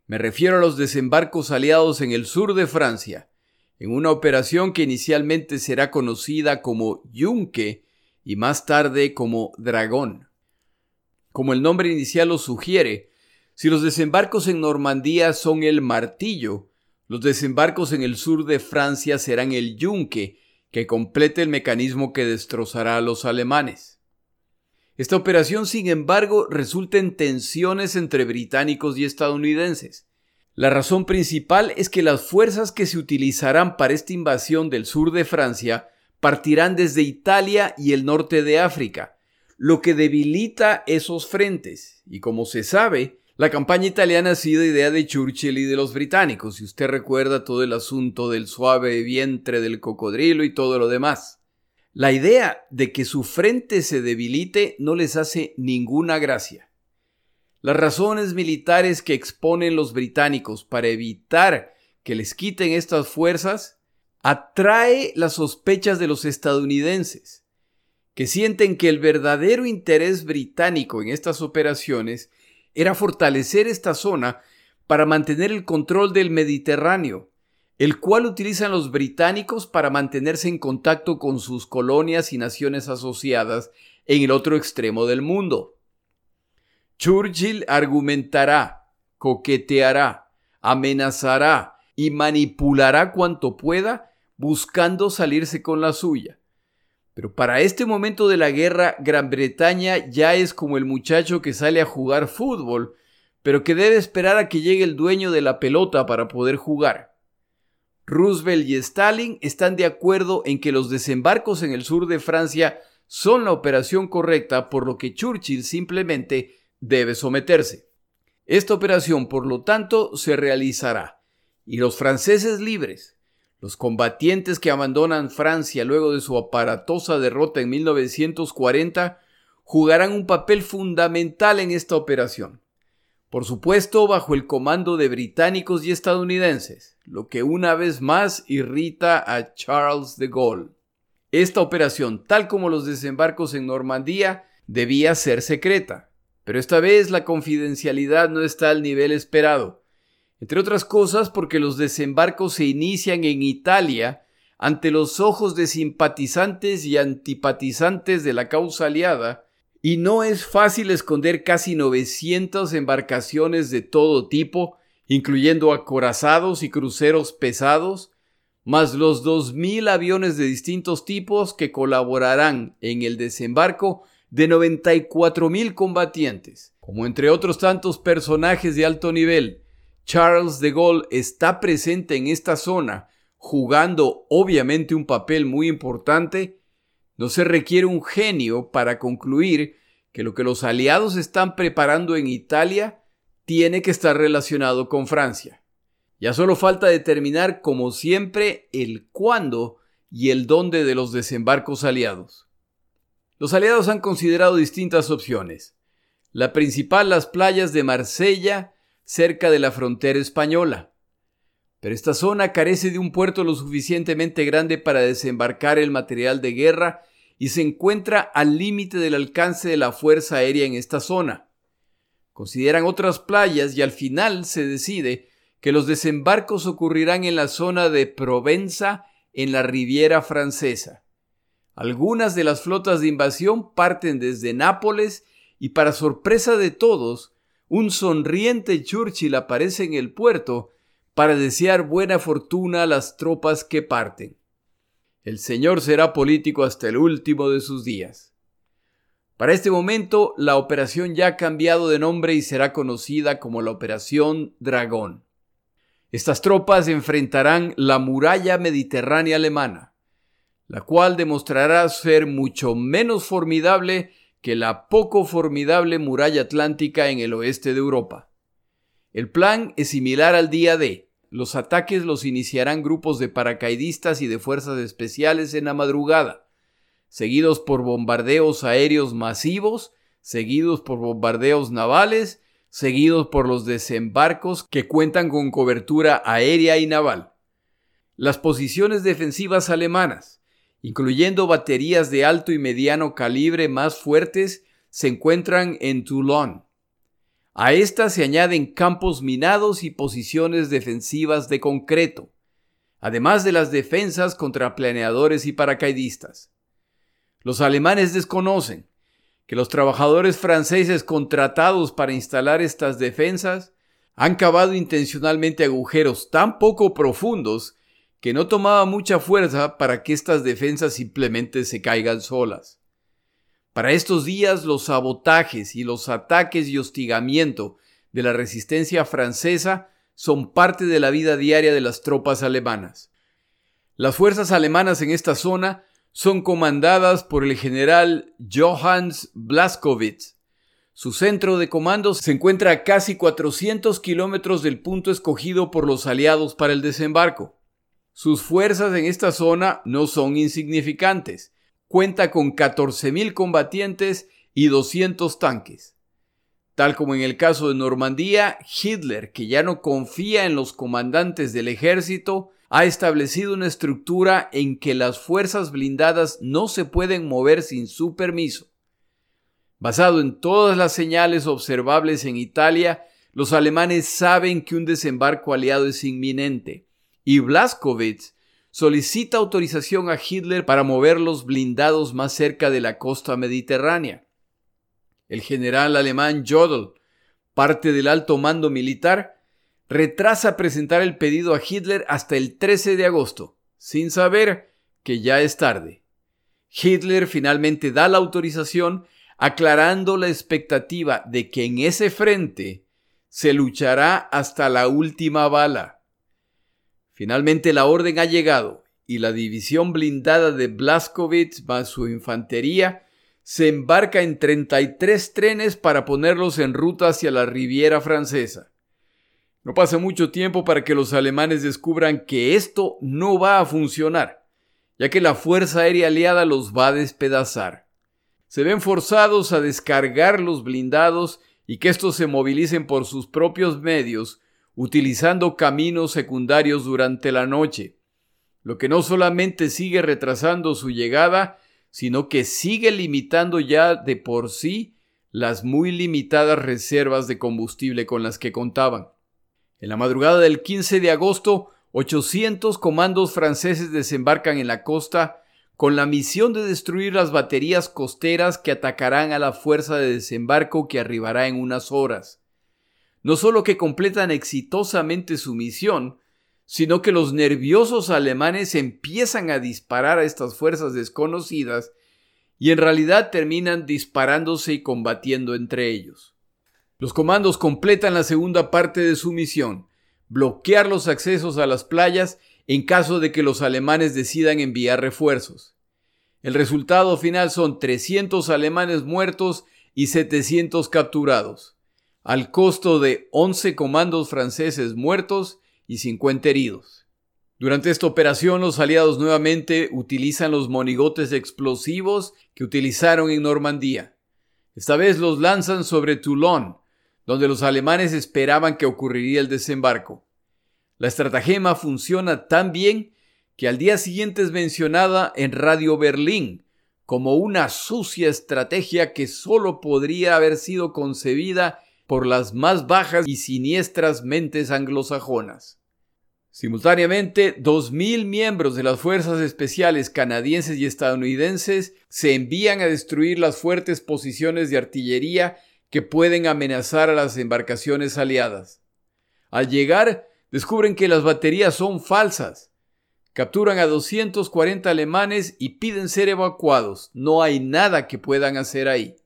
[0.07, 3.28] Me refiero a los desembarcos aliados en el sur de Francia,
[3.79, 7.85] en una operación que inicialmente será conocida como Yunque
[8.25, 10.29] y más tarde como Dragón.
[11.33, 13.11] Como el nombre inicial lo sugiere,
[13.55, 16.71] si los desembarcos en Normandía son el martillo,
[17.07, 20.38] los desembarcos en el sur de Francia serán el yunque,
[20.71, 24.01] que complete el mecanismo que destrozará a los alemanes.
[24.97, 30.08] Esta operación, sin embargo, resulta en tensiones entre británicos y estadounidenses.
[30.59, 35.12] La razón principal es que las fuerzas que se utilizarán para esta invasión del sur
[35.12, 39.16] de Francia partirán desde Italia y el norte de África,
[39.57, 42.03] lo que debilita esos frentes.
[42.11, 45.94] Y como se sabe, la campaña italiana ha sido idea de Churchill y de los
[45.94, 50.88] británicos, si usted recuerda todo el asunto del suave vientre del cocodrilo y todo lo
[50.88, 51.38] demás.
[51.92, 56.67] La idea de que su frente se debilite no les hace ninguna gracia.
[57.61, 63.81] Las razones militares que exponen los británicos para evitar que les quiten estas fuerzas
[64.23, 67.44] atrae las sospechas de los estadounidenses
[68.18, 72.33] que sienten que el verdadero interés británico en estas operaciones
[72.75, 74.40] era fortalecer esta zona
[74.88, 77.31] para mantener el control del Mediterráneo,
[77.79, 83.71] el cual utilizan los británicos para mantenerse en contacto con sus colonias y naciones asociadas
[84.07, 85.78] en el otro extremo del mundo.
[86.98, 96.40] Churchill argumentará, coqueteará, amenazará y manipulará cuanto pueda buscando salirse con la suya.
[97.14, 101.52] Pero para este momento de la guerra, Gran Bretaña ya es como el muchacho que
[101.52, 102.94] sale a jugar fútbol,
[103.42, 107.14] pero que debe esperar a que llegue el dueño de la pelota para poder jugar.
[108.06, 112.80] Roosevelt y Stalin están de acuerdo en que los desembarcos en el sur de Francia
[113.06, 117.88] son la operación correcta, por lo que Churchill simplemente debe someterse.
[118.47, 121.21] Esta operación, por lo tanto, se realizará,
[121.67, 123.19] y los franceses libres,
[123.61, 129.19] los combatientes que abandonan Francia luego de su aparatosa derrota en 1940
[129.64, 132.61] jugarán un papel fundamental en esta operación.
[133.31, 139.23] Por supuesto, bajo el comando de británicos y estadounidenses, lo que una vez más irrita
[139.27, 140.71] a Charles de Gaulle.
[141.33, 146.08] Esta operación, tal como los desembarcos en Normandía, debía ser secreta,
[146.48, 149.84] pero esta vez la confidencialidad no está al nivel esperado.
[150.40, 154.22] Entre otras cosas porque los desembarcos se inician en Italia
[154.56, 159.44] ante los ojos de simpatizantes y antipatizantes de la causa aliada,
[159.82, 167.34] y no es fácil esconder casi 900 embarcaciones de todo tipo, incluyendo acorazados y cruceros
[167.34, 168.11] pesados,
[168.64, 176.75] más los 2.000 aviones de distintos tipos que colaborarán en el desembarco de 94.000 combatientes,
[176.81, 179.62] como entre otros tantos personajes de alto nivel,
[180.05, 186.61] Charles de Gaulle está presente en esta zona, jugando obviamente un papel muy importante,
[187.17, 189.77] no se requiere un genio para concluir
[190.12, 193.03] que lo que los aliados están preparando en Italia
[193.45, 195.62] tiene que estar relacionado con Francia.
[196.21, 199.77] Ya solo falta determinar, como siempre, el cuándo
[200.11, 202.47] y el dónde de los desembarcos aliados.
[203.38, 205.77] Los aliados han considerado distintas opciones.
[206.33, 208.74] La principal, las playas de Marsella,
[209.05, 210.92] cerca de la frontera española.
[211.81, 216.53] Pero esta zona carece de un puerto lo suficientemente grande para desembarcar el material de
[216.53, 217.03] guerra
[217.38, 221.48] y se encuentra al límite del alcance de la Fuerza Aérea en esta zona.
[222.33, 225.29] Consideran otras playas y al final se decide
[225.61, 231.05] que los desembarcos ocurrirán en la zona de Provenza en la Riviera Francesa.
[231.79, 235.25] Algunas de las flotas de invasión parten desde Nápoles
[235.61, 237.37] y para sorpresa de todos,
[237.69, 240.71] un sonriente Churchill aparece en el puerto
[241.14, 244.37] para desear buena fortuna a las tropas que parten.
[245.23, 248.35] El señor será político hasta el último de sus días.
[249.37, 253.71] Para este momento, la operación ya ha cambiado de nombre y será conocida como la
[253.71, 255.23] Operación Dragón.
[256.11, 259.88] Estas tropas enfrentarán la muralla mediterránea alemana,
[260.68, 267.35] la cual demostrará ser mucho menos formidable que la poco formidable muralla atlántica en el
[267.35, 268.31] oeste de Europa.
[269.12, 271.11] El plan es similar al día D.
[271.31, 276.46] Los ataques los iniciarán grupos de paracaidistas y de fuerzas especiales en la madrugada,
[277.09, 285.31] seguidos por bombardeos aéreos masivos, seguidos por bombardeos navales, seguidos por los desembarcos que cuentan
[285.31, 287.33] con cobertura aérea y naval.
[288.16, 290.38] Las posiciones defensivas alemanas,
[290.83, 296.64] incluyendo baterías de alto y mediano calibre más fuertes, se encuentran en Toulon.
[297.55, 302.31] A estas se añaden campos minados y posiciones defensivas de concreto,
[303.01, 306.53] además de las defensas contra planeadores y paracaidistas.
[307.43, 308.88] Los alemanes desconocen
[309.47, 313.73] que los trabajadores franceses contratados para instalar estas defensas
[314.14, 317.78] han cavado intencionalmente agujeros tan poco profundos
[318.20, 322.81] que no tomaba mucha fuerza para que estas defensas simplemente se caigan solas.
[323.72, 327.76] Para estos días los sabotajes y los ataques y hostigamiento
[328.12, 333.12] de la resistencia francesa son parte de la vida diaria de las tropas alemanas.
[333.96, 340.37] Las fuerzas alemanas en esta zona son comandadas por el general Johannes Blaskowitz.
[340.92, 346.09] Su centro de comando se encuentra a casi 400 kilómetros del punto escogido por los
[346.09, 347.58] aliados para el desembarco.
[348.20, 351.52] Sus fuerzas en esta zona no son insignificantes.
[351.87, 355.94] Cuenta con 14.000 combatientes y 200 tanques.
[356.74, 361.52] Tal como en el caso de Normandía, Hitler, que ya no confía en los comandantes
[361.52, 367.62] del ejército, ha establecido una estructura en que las fuerzas blindadas no se pueden mover
[367.62, 368.66] sin su permiso.
[369.78, 375.87] Basado en todas las señales observables en Italia, los alemanes saben que un desembarco aliado
[375.87, 376.88] es inminente
[377.31, 378.37] y Blaskowitz
[378.71, 384.27] solicita autorización a Hitler para mover los blindados más cerca de la costa mediterránea.
[385.29, 386.95] El general alemán Jodl,
[387.53, 389.43] parte del alto mando militar,
[389.91, 395.43] retrasa presentar el pedido a Hitler hasta el 13 de agosto, sin saber que ya
[395.43, 396.03] es tarde.
[396.71, 399.05] Hitler finalmente da la autorización
[399.37, 402.87] aclarando la expectativa de que en ese frente
[403.29, 405.97] se luchará hasta la última bala.
[407.18, 413.09] Finalmente la orden ha llegado y la división blindada de Blaskowitz más su infantería
[413.42, 418.70] se embarca en 33 trenes para ponerlos en ruta hacia la Riviera francesa.
[419.64, 424.46] No pasa mucho tiempo para que los alemanes descubran que esto no va a funcionar,
[424.96, 427.88] ya que la Fuerza Aérea Aliada los va a despedazar
[428.48, 433.81] se ven forzados a descargar los blindados y que estos se movilicen por sus propios
[433.81, 434.40] medios,
[434.81, 437.99] utilizando caminos secundarios durante la noche,
[438.62, 441.59] lo que no solamente sigue retrasando su llegada,
[441.91, 444.97] sino que sigue limitando ya de por sí
[445.33, 449.09] las muy limitadas reservas de combustible con las que contaban.
[449.81, 455.43] En la madrugada del 15 de agosto, 800 comandos franceses desembarcan en la costa
[455.75, 460.87] con la misión de destruir las baterías costeras que atacarán a la fuerza de desembarco
[460.87, 462.41] que arribará en unas horas.
[463.22, 466.18] No solo que completan exitosamente su misión,
[466.64, 471.92] sino que los nerviosos alemanes empiezan a disparar a estas fuerzas desconocidas
[472.59, 476.35] y en realidad terminan disparándose y combatiendo entre ellos.
[476.98, 479.87] Los comandos completan la segunda parte de su misión,
[480.28, 485.74] bloquear los accesos a las playas en caso de que los alemanes decidan enviar refuerzos.
[486.42, 491.78] El resultado final son 300 alemanes muertos y 700 capturados,
[492.29, 497.07] al costo de 11 comandos franceses muertos y 50 heridos.
[497.59, 504.14] Durante esta operación los aliados nuevamente utilizan los monigotes explosivos que utilizaron en Normandía.
[504.75, 506.77] Esta vez los lanzan sobre Toulon,
[507.25, 510.27] donde los alemanes esperaban que ocurriría el desembarco.
[510.99, 513.14] La estratagema funciona tan bien
[513.57, 516.67] que al día siguiente es mencionada en Radio Berlín
[517.07, 523.37] como una sucia estrategia que solo podría haber sido concebida por las más bajas y
[523.37, 525.79] siniestras mentes anglosajonas.
[526.51, 533.59] Simultáneamente, 2.000 miembros de las fuerzas especiales canadienses y estadounidenses se envían a destruir las
[533.59, 535.59] fuertes posiciones de artillería
[535.90, 538.81] que pueden amenazar a las embarcaciones aliadas.
[539.51, 542.73] Al llegar, descubren que las baterías son falsas.
[543.35, 547.11] Capturan a 240 alemanes y piden ser evacuados.
[547.12, 549.17] No hay nada que puedan hacer ahí.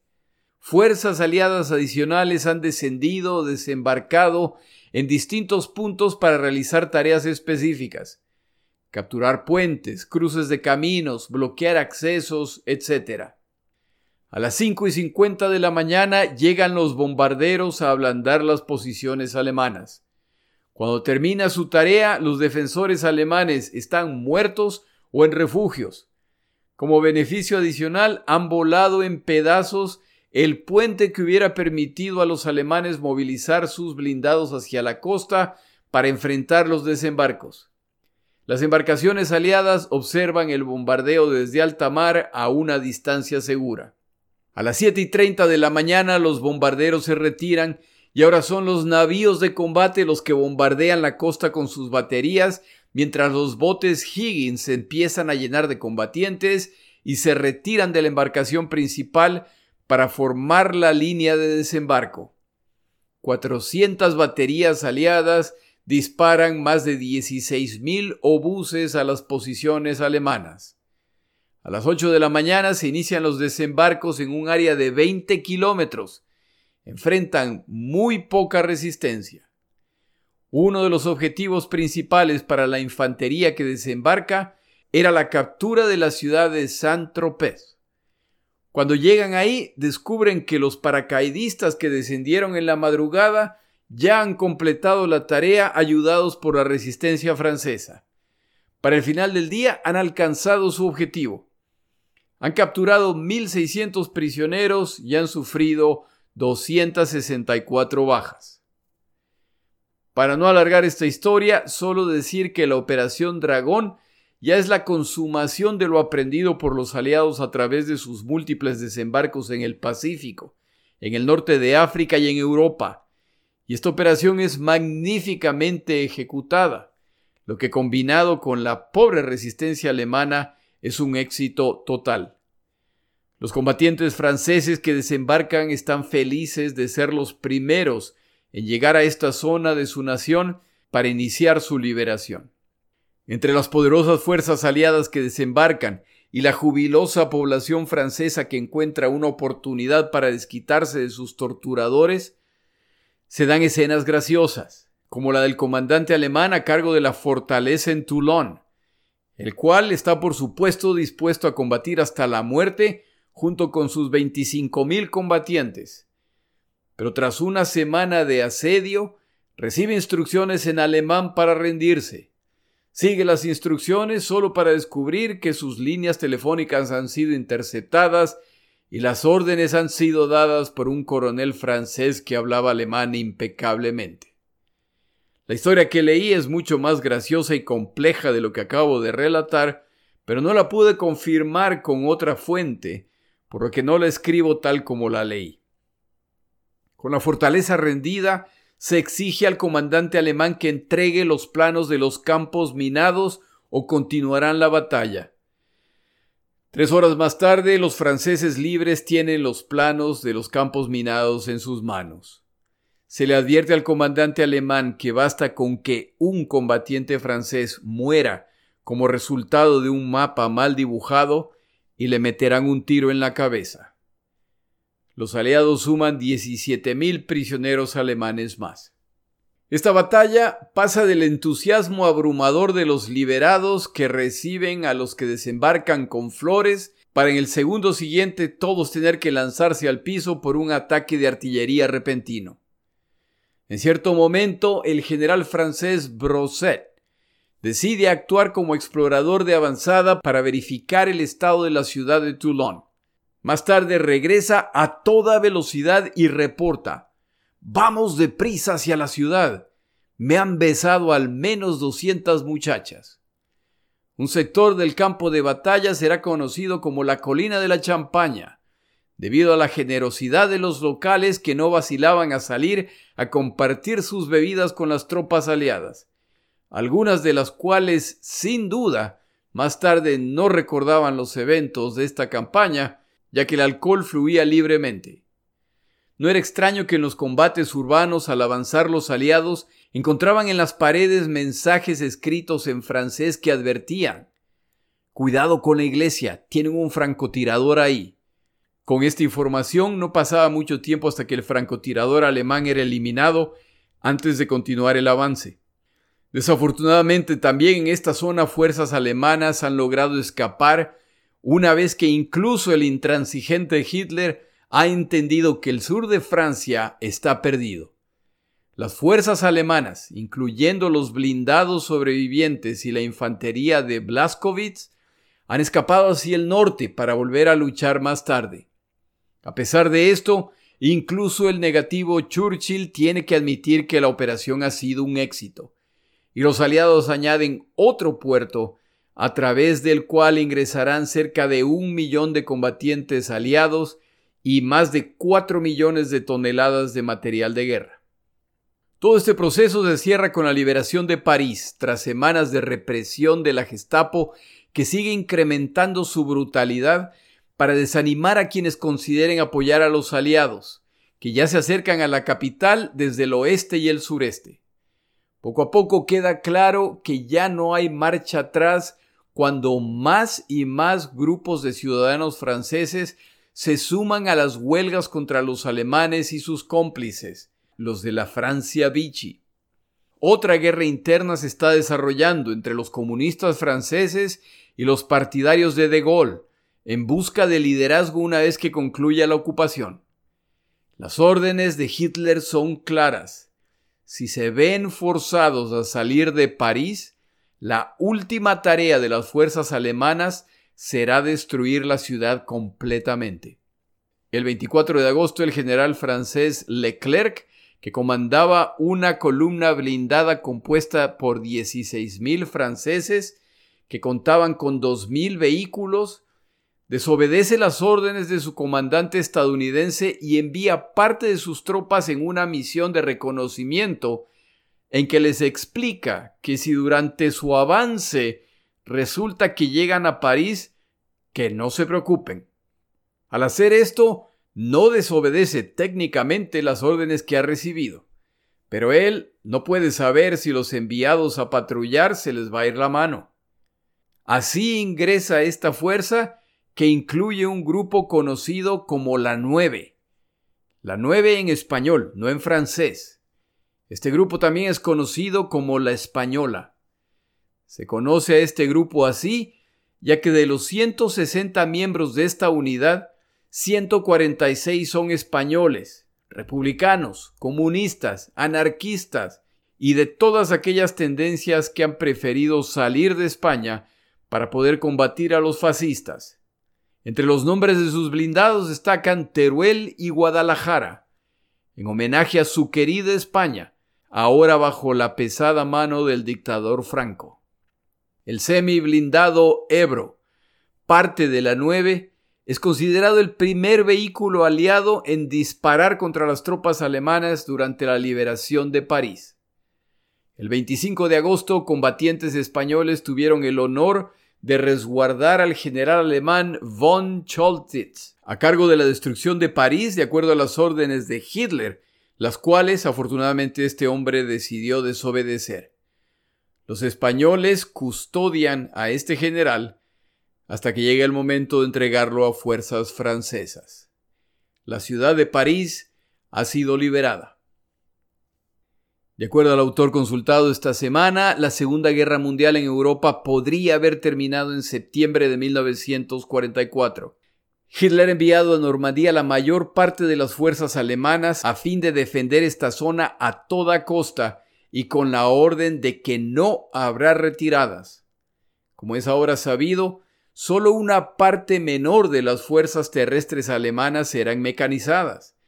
[0.64, 4.54] Fuerzas aliadas adicionales han descendido o desembarcado
[4.92, 8.22] en distintos puntos para realizar tareas específicas.
[8.92, 13.32] Capturar puentes, cruces de caminos, bloquear accesos, etc.
[14.30, 19.34] A las 5 y 50 de la mañana llegan los bombarderos a ablandar las posiciones
[19.34, 20.06] alemanas.
[20.72, 26.08] Cuando termina su tarea, los defensores alemanes están muertos o en refugios.
[26.76, 29.98] Como beneficio adicional, han volado en pedazos
[30.32, 35.56] el puente que hubiera permitido a los alemanes movilizar sus blindados hacia la costa
[35.90, 37.70] para enfrentar los desembarcos.
[38.46, 43.94] Las embarcaciones aliadas observan el bombardeo desde alta mar a una distancia segura.
[44.54, 47.78] A las 7 y 30 de la mañana los bombarderos se retiran
[48.14, 52.62] y ahora son los navíos de combate los que bombardean la costa con sus baterías,
[52.92, 56.72] mientras los botes Higgins empiezan a llenar de combatientes
[57.04, 59.46] y se retiran de la embarcación principal
[59.92, 62.34] para formar la línea de desembarco.
[63.20, 70.78] 400 baterías aliadas disparan más de 16.000 obuses a las posiciones alemanas.
[71.62, 75.42] A las 8 de la mañana se inician los desembarcos en un área de 20
[75.42, 76.24] kilómetros,
[76.86, 79.50] enfrentan muy poca resistencia.
[80.48, 84.56] Uno de los objetivos principales para la infantería que desembarca
[84.90, 87.71] era la captura de la ciudad de Saint-Tropez.
[88.72, 95.06] Cuando llegan ahí, descubren que los paracaidistas que descendieron en la madrugada ya han completado
[95.06, 98.06] la tarea ayudados por la resistencia francesa.
[98.80, 101.50] Para el final del día han alcanzado su objetivo.
[102.40, 106.04] Han capturado 1.600 prisioneros y han sufrido
[106.34, 108.62] 264 bajas.
[110.14, 113.96] Para no alargar esta historia, solo decir que la Operación Dragón
[114.42, 118.80] ya es la consumación de lo aprendido por los aliados a través de sus múltiples
[118.80, 120.56] desembarcos en el Pacífico,
[121.00, 123.08] en el norte de África y en Europa.
[123.68, 126.92] Y esta operación es magníficamente ejecutada,
[127.46, 132.36] lo que combinado con la pobre resistencia alemana es un éxito total.
[133.38, 138.16] Los combatientes franceses que desembarcan están felices de ser los primeros
[138.52, 142.51] en llegar a esta zona de su nación para iniciar su liberación.
[143.32, 149.26] Entre las poderosas fuerzas aliadas que desembarcan y la jubilosa población francesa que encuentra una
[149.26, 152.36] oportunidad para desquitarse de sus torturadores,
[153.28, 158.04] se dan escenas graciosas, como la del comandante alemán a cargo de la fortaleza en
[158.04, 158.60] Toulon,
[159.38, 165.08] el cual está por supuesto dispuesto a combatir hasta la muerte junto con sus 25.000
[165.08, 166.06] combatientes.
[166.96, 169.16] Pero tras una semana de asedio,
[169.56, 172.31] recibe instrucciones en alemán para rendirse
[172.92, 178.38] Sigue las instrucciones solo para descubrir que sus líneas telefónicas han sido interceptadas
[178.90, 184.36] y las órdenes han sido dadas por un coronel francés que hablaba alemán impecablemente.
[185.46, 189.10] La historia que leí es mucho más graciosa y compleja de lo que acabo de
[189.10, 189.86] relatar,
[190.26, 193.08] pero no la pude confirmar con otra fuente,
[193.48, 195.62] por lo que no la escribo tal como la leí.
[196.96, 198.46] Con la fortaleza rendida,
[198.82, 203.38] se exige al comandante alemán que entregue los planos de los campos minados
[203.70, 205.32] o continuarán la batalla.
[206.72, 211.60] Tres horas más tarde, los franceses libres tienen los planos de los campos minados en
[211.60, 212.42] sus manos.
[213.06, 218.48] Se le advierte al comandante alemán que basta con que un combatiente francés muera
[218.82, 221.52] como resultado de un mapa mal dibujado
[221.96, 223.91] y le meterán un tiro en la cabeza.
[225.14, 228.92] Los aliados suman 17.000 prisioneros alemanes más.
[229.72, 236.06] Esta batalla pasa del entusiasmo abrumador de los liberados que reciben a los que desembarcan
[236.06, 240.72] con flores para en el segundo siguiente todos tener que lanzarse al piso por un
[240.72, 242.60] ataque de artillería repentino.
[243.70, 246.88] En cierto momento, el general francés Brosset
[247.62, 252.82] decide actuar como explorador de avanzada para verificar el estado de la ciudad de Toulon.
[253.42, 257.12] Más tarde regresa a toda velocidad y reporta
[257.64, 259.68] Vamos deprisa hacia la ciudad.
[260.18, 263.20] Me han besado al menos 200 muchachas.
[264.16, 268.60] Un sector del campo de batalla será conocido como la colina de la champaña,
[269.16, 274.28] debido a la generosidad de los locales que no vacilaban a salir a compartir sus
[274.28, 276.08] bebidas con las tropas aliadas,
[276.68, 279.20] algunas de las cuales, sin duda,
[279.52, 283.01] más tarde no recordaban los eventos de esta campaña,
[283.32, 285.24] ya que el alcohol fluía libremente.
[286.18, 290.72] No era extraño que en los combates urbanos al avanzar los aliados encontraban en las
[290.72, 294.28] paredes mensajes escritos en francés que advertían
[295.12, 298.16] Cuidado con la iglesia, tienen un francotirador ahí.
[298.86, 303.52] Con esta información no pasaba mucho tiempo hasta que el francotirador alemán era eliminado
[304.00, 305.60] antes de continuar el avance.
[306.32, 310.96] Desafortunadamente también en esta zona fuerzas alemanas han logrado escapar
[311.42, 317.42] una vez que incluso el intransigente Hitler ha entendido que el sur de Francia está
[317.42, 317.92] perdido.
[318.74, 324.90] Las fuerzas alemanas, incluyendo los blindados sobrevivientes y la infantería de Blaskowitz,
[325.46, 328.68] han escapado hacia el norte para volver a luchar más tarde.
[329.42, 334.70] A pesar de esto, incluso el negativo Churchill tiene que admitir que la operación ha
[334.70, 335.74] sido un éxito,
[336.32, 338.76] y los aliados añaden otro puerto
[339.14, 343.98] a través del cual ingresarán cerca de un millón de combatientes aliados
[344.42, 348.02] y más de cuatro millones de toneladas de material de guerra.
[348.98, 353.52] Todo este proceso se cierra con la liberación de París, tras semanas de represión de
[353.52, 354.32] la Gestapo
[354.72, 357.12] que sigue incrementando su brutalidad
[357.56, 360.82] para desanimar a quienes consideren apoyar a los aliados,
[361.18, 364.60] que ya se acercan a la capital desde el oeste y el sureste.
[365.40, 368.96] Poco a poco queda claro que ya no hay marcha atrás
[369.32, 373.16] cuando más y más grupos de ciudadanos franceses
[373.52, 378.88] se suman a las huelgas contra los alemanes y sus cómplices, los de la Francia
[378.88, 379.42] Vichy.
[380.20, 384.40] Otra guerra interna se está desarrollando entre los comunistas franceses
[384.76, 386.42] y los partidarios de De Gaulle,
[386.84, 390.02] en busca de liderazgo una vez que concluya la ocupación.
[390.98, 393.50] Las órdenes de Hitler son claras.
[394.04, 397.11] Si se ven forzados a salir de París,
[397.62, 403.60] la última tarea de las fuerzas alemanas será destruir la ciudad completamente.
[404.32, 407.46] El 24 de agosto el general francés Leclerc,
[407.80, 413.40] que comandaba una columna blindada compuesta por 16.000 franceses,
[413.86, 416.24] que contaban con 2.000 vehículos,
[416.88, 422.44] desobedece las órdenes de su comandante estadounidense y envía parte de sus tropas en una
[422.44, 424.26] misión de reconocimiento
[424.92, 428.44] en que les explica que si durante su avance
[428.84, 430.76] resulta que llegan a París,
[431.32, 432.46] que no se preocupen.
[433.30, 438.06] Al hacer esto, no desobedece técnicamente las órdenes que ha recibido,
[438.68, 442.76] pero él no puede saber si los enviados a patrullar se les va a ir
[442.76, 443.32] la mano.
[444.24, 446.38] Así ingresa esta fuerza
[446.74, 449.96] que incluye un grupo conocido como la Nueve.
[450.82, 453.21] La Nueve en español, no en francés.
[453.92, 456.74] Este grupo también es conocido como la Española.
[457.66, 459.52] Se conoce a este grupo así,
[460.00, 463.10] ya que de los 160 miembros de esta unidad,
[463.50, 469.42] 146 son españoles, republicanos, comunistas, anarquistas
[469.76, 473.90] y de todas aquellas tendencias que han preferido salir de España
[474.30, 476.40] para poder combatir a los fascistas.
[477.04, 481.10] Entre los nombres de sus blindados destacan Teruel y Guadalajara,
[481.76, 483.74] en homenaje a su querida España,
[484.12, 487.42] ahora bajo la pesada mano del dictador Franco.
[488.26, 490.20] El semi blindado Ebro,
[490.86, 492.12] parte de la 9,
[492.44, 498.70] es considerado el primer vehículo aliado en disparar contra las tropas alemanas durante la liberación
[498.70, 499.38] de París.
[500.36, 507.24] El 25 de agosto, combatientes españoles tuvieron el honor de resguardar al general alemán von
[507.24, 511.80] Choltitz a cargo de la destrucción de París de acuerdo a las órdenes de Hitler,
[512.16, 515.76] las cuales afortunadamente este hombre decidió desobedecer.
[516.66, 519.80] Los españoles custodian a este general
[520.46, 523.90] hasta que llegue el momento de entregarlo a fuerzas francesas.
[524.64, 525.92] La ciudad de París
[526.30, 527.40] ha sido liberada.
[529.16, 534.00] De acuerdo al autor consultado esta semana, la Segunda Guerra Mundial en Europa podría haber
[534.00, 537.18] terminado en septiembre de 1944.
[537.74, 541.90] Hitler ha enviado a Normandía la mayor parte de las fuerzas alemanas a fin de
[541.90, 548.06] defender esta zona a toda costa y con la orden de que no habrá retiradas.
[548.76, 550.02] Como es ahora sabido,
[550.34, 555.38] solo una parte menor de las fuerzas terrestres alemanas eran mecanizadas,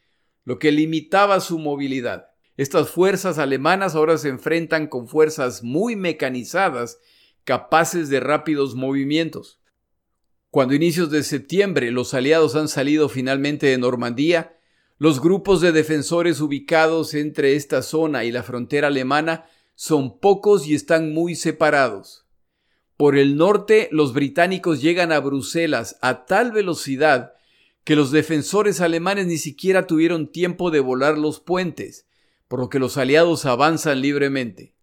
[0.45, 2.29] lo que limitaba su movilidad.
[2.57, 6.99] Estas fuerzas alemanas ahora se enfrentan con fuerzas muy mecanizadas,
[7.45, 9.61] capaces de rápidos movimientos.
[10.55, 14.57] Cuando inicios de septiembre los aliados han salido finalmente de Normandía,
[14.99, 20.77] los grupos de defensores ubicados entre esta zona y la frontera alemana son pocos y
[20.77, 22.29] están muy separados.
[22.97, 27.33] Por el norte, los británicos llegan a Bruselas a tal velocidad
[27.83, 32.07] que los defensores alemanes ni siquiera tuvieron tiempo de volar los puentes,
[32.47, 34.77] por lo que los aliados avanzan libremente.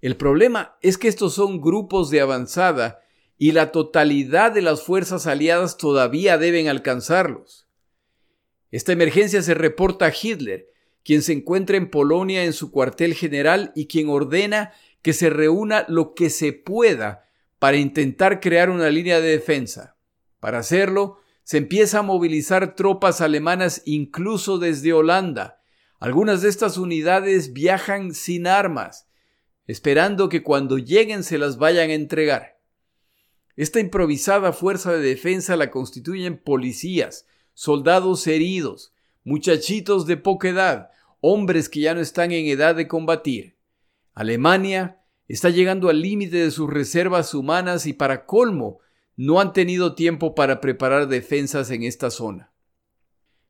[0.00, 3.01] El problema es que estos son grupos de avanzada
[3.42, 7.66] y la totalidad de las fuerzas aliadas todavía deben alcanzarlos.
[8.70, 10.68] Esta emergencia se reporta a Hitler,
[11.02, 14.70] quien se encuentra en Polonia en su cuartel general y quien ordena
[15.02, 17.24] que se reúna lo que se pueda
[17.58, 19.96] para intentar crear una línea de defensa.
[20.38, 25.60] Para hacerlo, se empieza a movilizar tropas alemanas incluso desde Holanda,
[25.98, 29.08] algunas de estas unidades viajan sin armas,
[29.66, 32.51] esperando que cuando lleguen se las vayan a entregar.
[33.56, 38.92] Esta improvisada fuerza de defensa la constituyen policías, soldados heridos,
[39.24, 40.90] muchachitos de poca edad,
[41.20, 43.56] hombres que ya no están en edad de combatir.
[44.14, 48.80] Alemania está llegando al límite de sus reservas humanas y para colmo
[49.16, 52.52] no han tenido tiempo para preparar defensas en esta zona.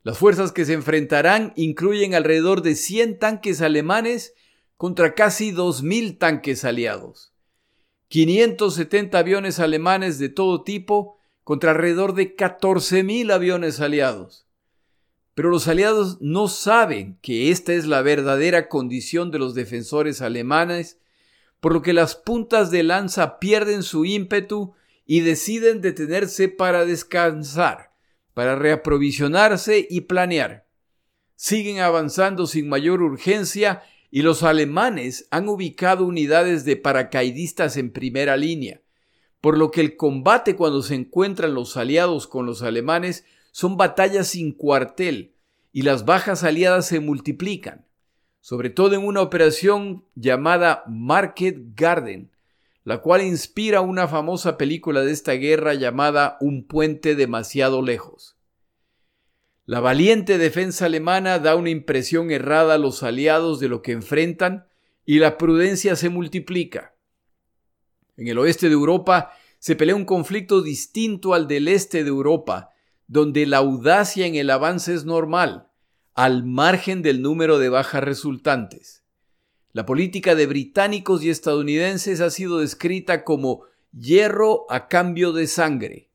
[0.03, 4.35] Las fuerzas que se enfrentarán incluyen alrededor de 100 tanques alemanes
[4.77, 7.32] contra casi 2.000 tanques aliados,
[8.13, 14.47] 570 aviones alemanes de todo tipo contra alrededor de 14.000 aviones aliados.
[15.33, 21.01] Pero los aliados no saben que esta es la verdadera condición de los defensores alemanes,
[21.59, 24.75] por lo que las puntas de lanza pierden su ímpetu
[25.07, 27.93] y deciden detenerse para descansar
[28.35, 30.67] para reaprovisionarse y planear.
[31.35, 33.83] Siguen avanzando sin mayor urgencia
[34.15, 38.83] y los alemanes han ubicado unidades de paracaidistas en primera línea,
[39.41, 44.29] por lo que el combate cuando se encuentran los aliados con los alemanes son batallas
[44.29, 45.35] sin cuartel
[45.73, 47.87] y las bajas aliadas se multiplican,
[48.43, 52.31] sobre todo en una operación llamada Market Garden,
[52.85, 58.37] la cual inspira una famosa película de esta guerra llamada Un puente demasiado lejos.
[59.65, 64.67] La valiente defensa alemana da una impresión errada a los aliados de lo que enfrentan
[65.05, 66.97] y la prudencia se multiplica.
[68.17, 72.71] En el oeste de Europa se pelea un conflicto distinto al del este de Europa,
[73.07, 75.69] donde la audacia en el avance es normal,
[76.15, 79.05] al margen del número de bajas resultantes.
[79.73, 86.12] La política de británicos y estadounidenses ha sido descrita como hierro a cambio de sangre.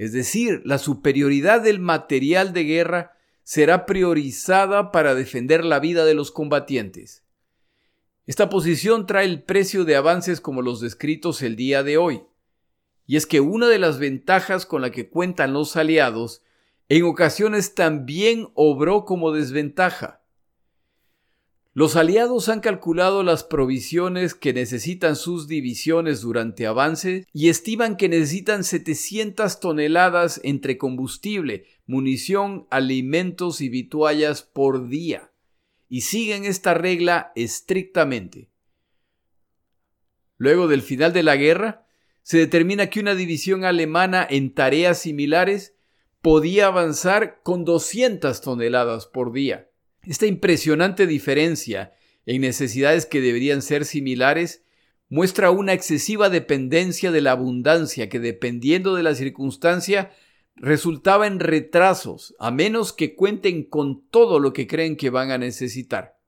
[0.00, 6.14] Es decir, la superioridad del material de guerra será priorizada para defender la vida de
[6.14, 7.22] los combatientes.
[8.24, 12.22] Esta posición trae el precio de avances como los descritos el día de hoy.
[13.06, 16.40] Y es que una de las ventajas con la que cuentan los aliados
[16.88, 20.19] en ocasiones también obró como desventaja.
[21.72, 28.08] Los aliados han calculado las provisiones que necesitan sus divisiones durante avance y estiman que
[28.08, 35.30] necesitan 700 toneladas entre combustible, munición, alimentos y vituallas por día.
[35.88, 38.50] Y siguen esta regla estrictamente.
[40.38, 41.86] Luego del final de la guerra,
[42.22, 45.76] se determina que una división alemana en tareas similares
[46.20, 49.69] podía avanzar con 200 toneladas por día.
[50.06, 51.92] Esta impresionante diferencia
[52.26, 54.64] en necesidades que deberían ser similares
[55.08, 60.12] muestra una excesiva dependencia de la abundancia que dependiendo de la circunstancia
[60.54, 65.38] resultaba en retrasos, a menos que cuenten con todo lo que creen que van a
[65.38, 66.18] necesitar.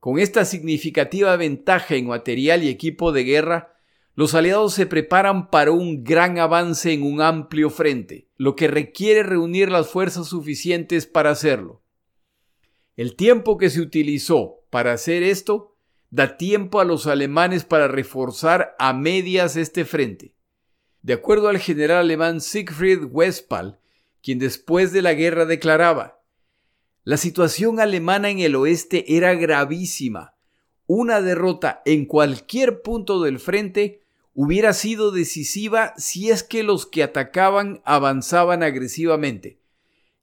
[0.00, 3.74] Con esta significativa ventaja en material y equipo de guerra,
[4.14, 9.22] los aliados se preparan para un gran avance en un amplio frente, lo que requiere
[9.22, 11.82] reunir las fuerzas suficientes para hacerlo.
[12.98, 15.76] El tiempo que se utilizó para hacer esto
[16.10, 20.34] da tiempo a los alemanes para reforzar a medias este frente.
[21.02, 23.78] De acuerdo al general alemán Siegfried Westphal,
[24.20, 26.24] quien después de la guerra declaraba,
[27.04, 30.34] la situación alemana en el oeste era gravísima.
[30.88, 34.00] Una derrota en cualquier punto del frente
[34.34, 39.60] hubiera sido decisiva si es que los que atacaban avanzaban agresivamente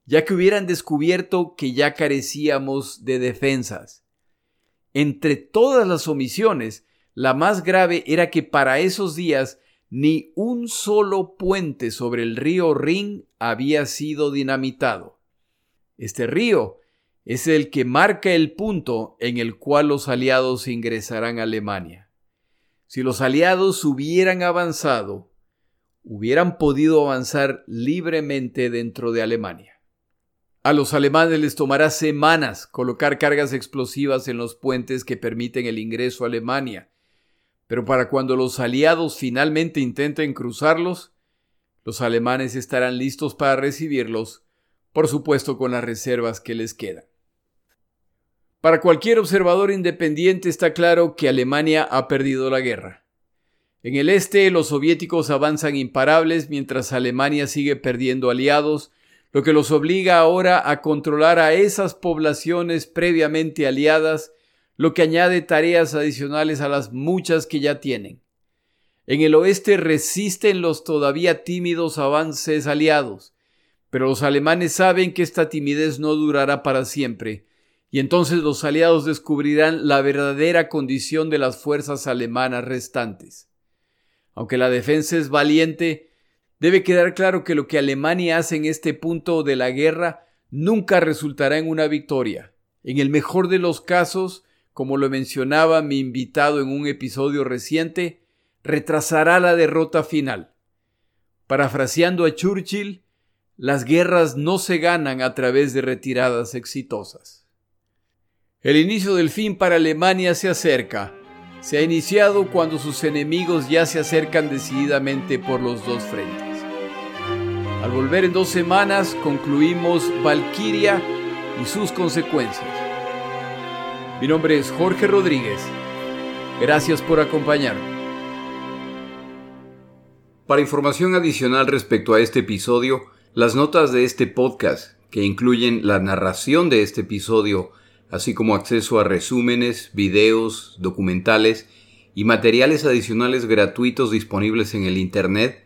[0.06, 4.04] ya que hubieran descubierto que ya carecíamos de defensas.
[4.94, 9.58] Entre todas las omisiones, la más grave era que para esos días
[9.90, 15.20] ni un solo puente sobre el río Rin había sido dinamitado.
[15.98, 16.78] Este río
[17.24, 22.10] es el que marca el punto en el cual los aliados ingresarán a Alemania.
[22.86, 25.32] Si los aliados hubieran avanzado,
[26.04, 29.75] hubieran podido avanzar libremente dentro de Alemania.
[30.66, 35.78] A los alemanes les tomará semanas colocar cargas explosivas en los puentes que permiten el
[35.78, 36.90] ingreso a Alemania,
[37.68, 41.12] pero para cuando los aliados finalmente intenten cruzarlos,
[41.84, 44.42] los alemanes estarán listos para recibirlos,
[44.92, 47.04] por supuesto con las reservas que les quedan.
[48.60, 53.04] Para cualquier observador independiente está claro que Alemania ha perdido la guerra.
[53.84, 58.90] En el este los soviéticos avanzan imparables mientras Alemania sigue perdiendo aliados
[59.36, 64.32] lo que los obliga ahora a controlar a esas poblaciones previamente aliadas,
[64.78, 68.22] lo que añade tareas adicionales a las muchas que ya tienen.
[69.06, 73.34] En el oeste resisten los todavía tímidos avances aliados,
[73.90, 77.44] pero los alemanes saben que esta timidez no durará para siempre,
[77.90, 83.50] y entonces los aliados descubrirán la verdadera condición de las fuerzas alemanas restantes.
[84.34, 86.05] Aunque la defensa es valiente,
[86.58, 91.00] Debe quedar claro que lo que Alemania hace en este punto de la guerra nunca
[91.00, 92.52] resultará en una victoria.
[92.82, 98.22] En el mejor de los casos, como lo mencionaba mi invitado en un episodio reciente,
[98.62, 100.52] retrasará la derrota final.
[101.46, 103.02] Parafraseando a Churchill,
[103.56, 107.46] las guerras no se ganan a través de retiradas exitosas.
[108.62, 111.14] El inicio del fin para Alemania se acerca.
[111.60, 116.45] Se ha iniciado cuando sus enemigos ya se acercan decididamente por los dos frentes.
[117.86, 121.00] Al volver en dos semanas concluimos Valkyria
[121.62, 122.66] y sus consecuencias.
[124.20, 125.60] Mi nombre es Jorge Rodríguez.
[126.60, 127.84] Gracias por acompañarme.
[130.48, 133.02] Para información adicional respecto a este episodio,
[133.34, 137.70] las notas de este podcast, que incluyen la narración de este episodio,
[138.10, 141.68] así como acceso a resúmenes, videos, documentales
[142.16, 145.65] y materiales adicionales gratuitos disponibles en el Internet,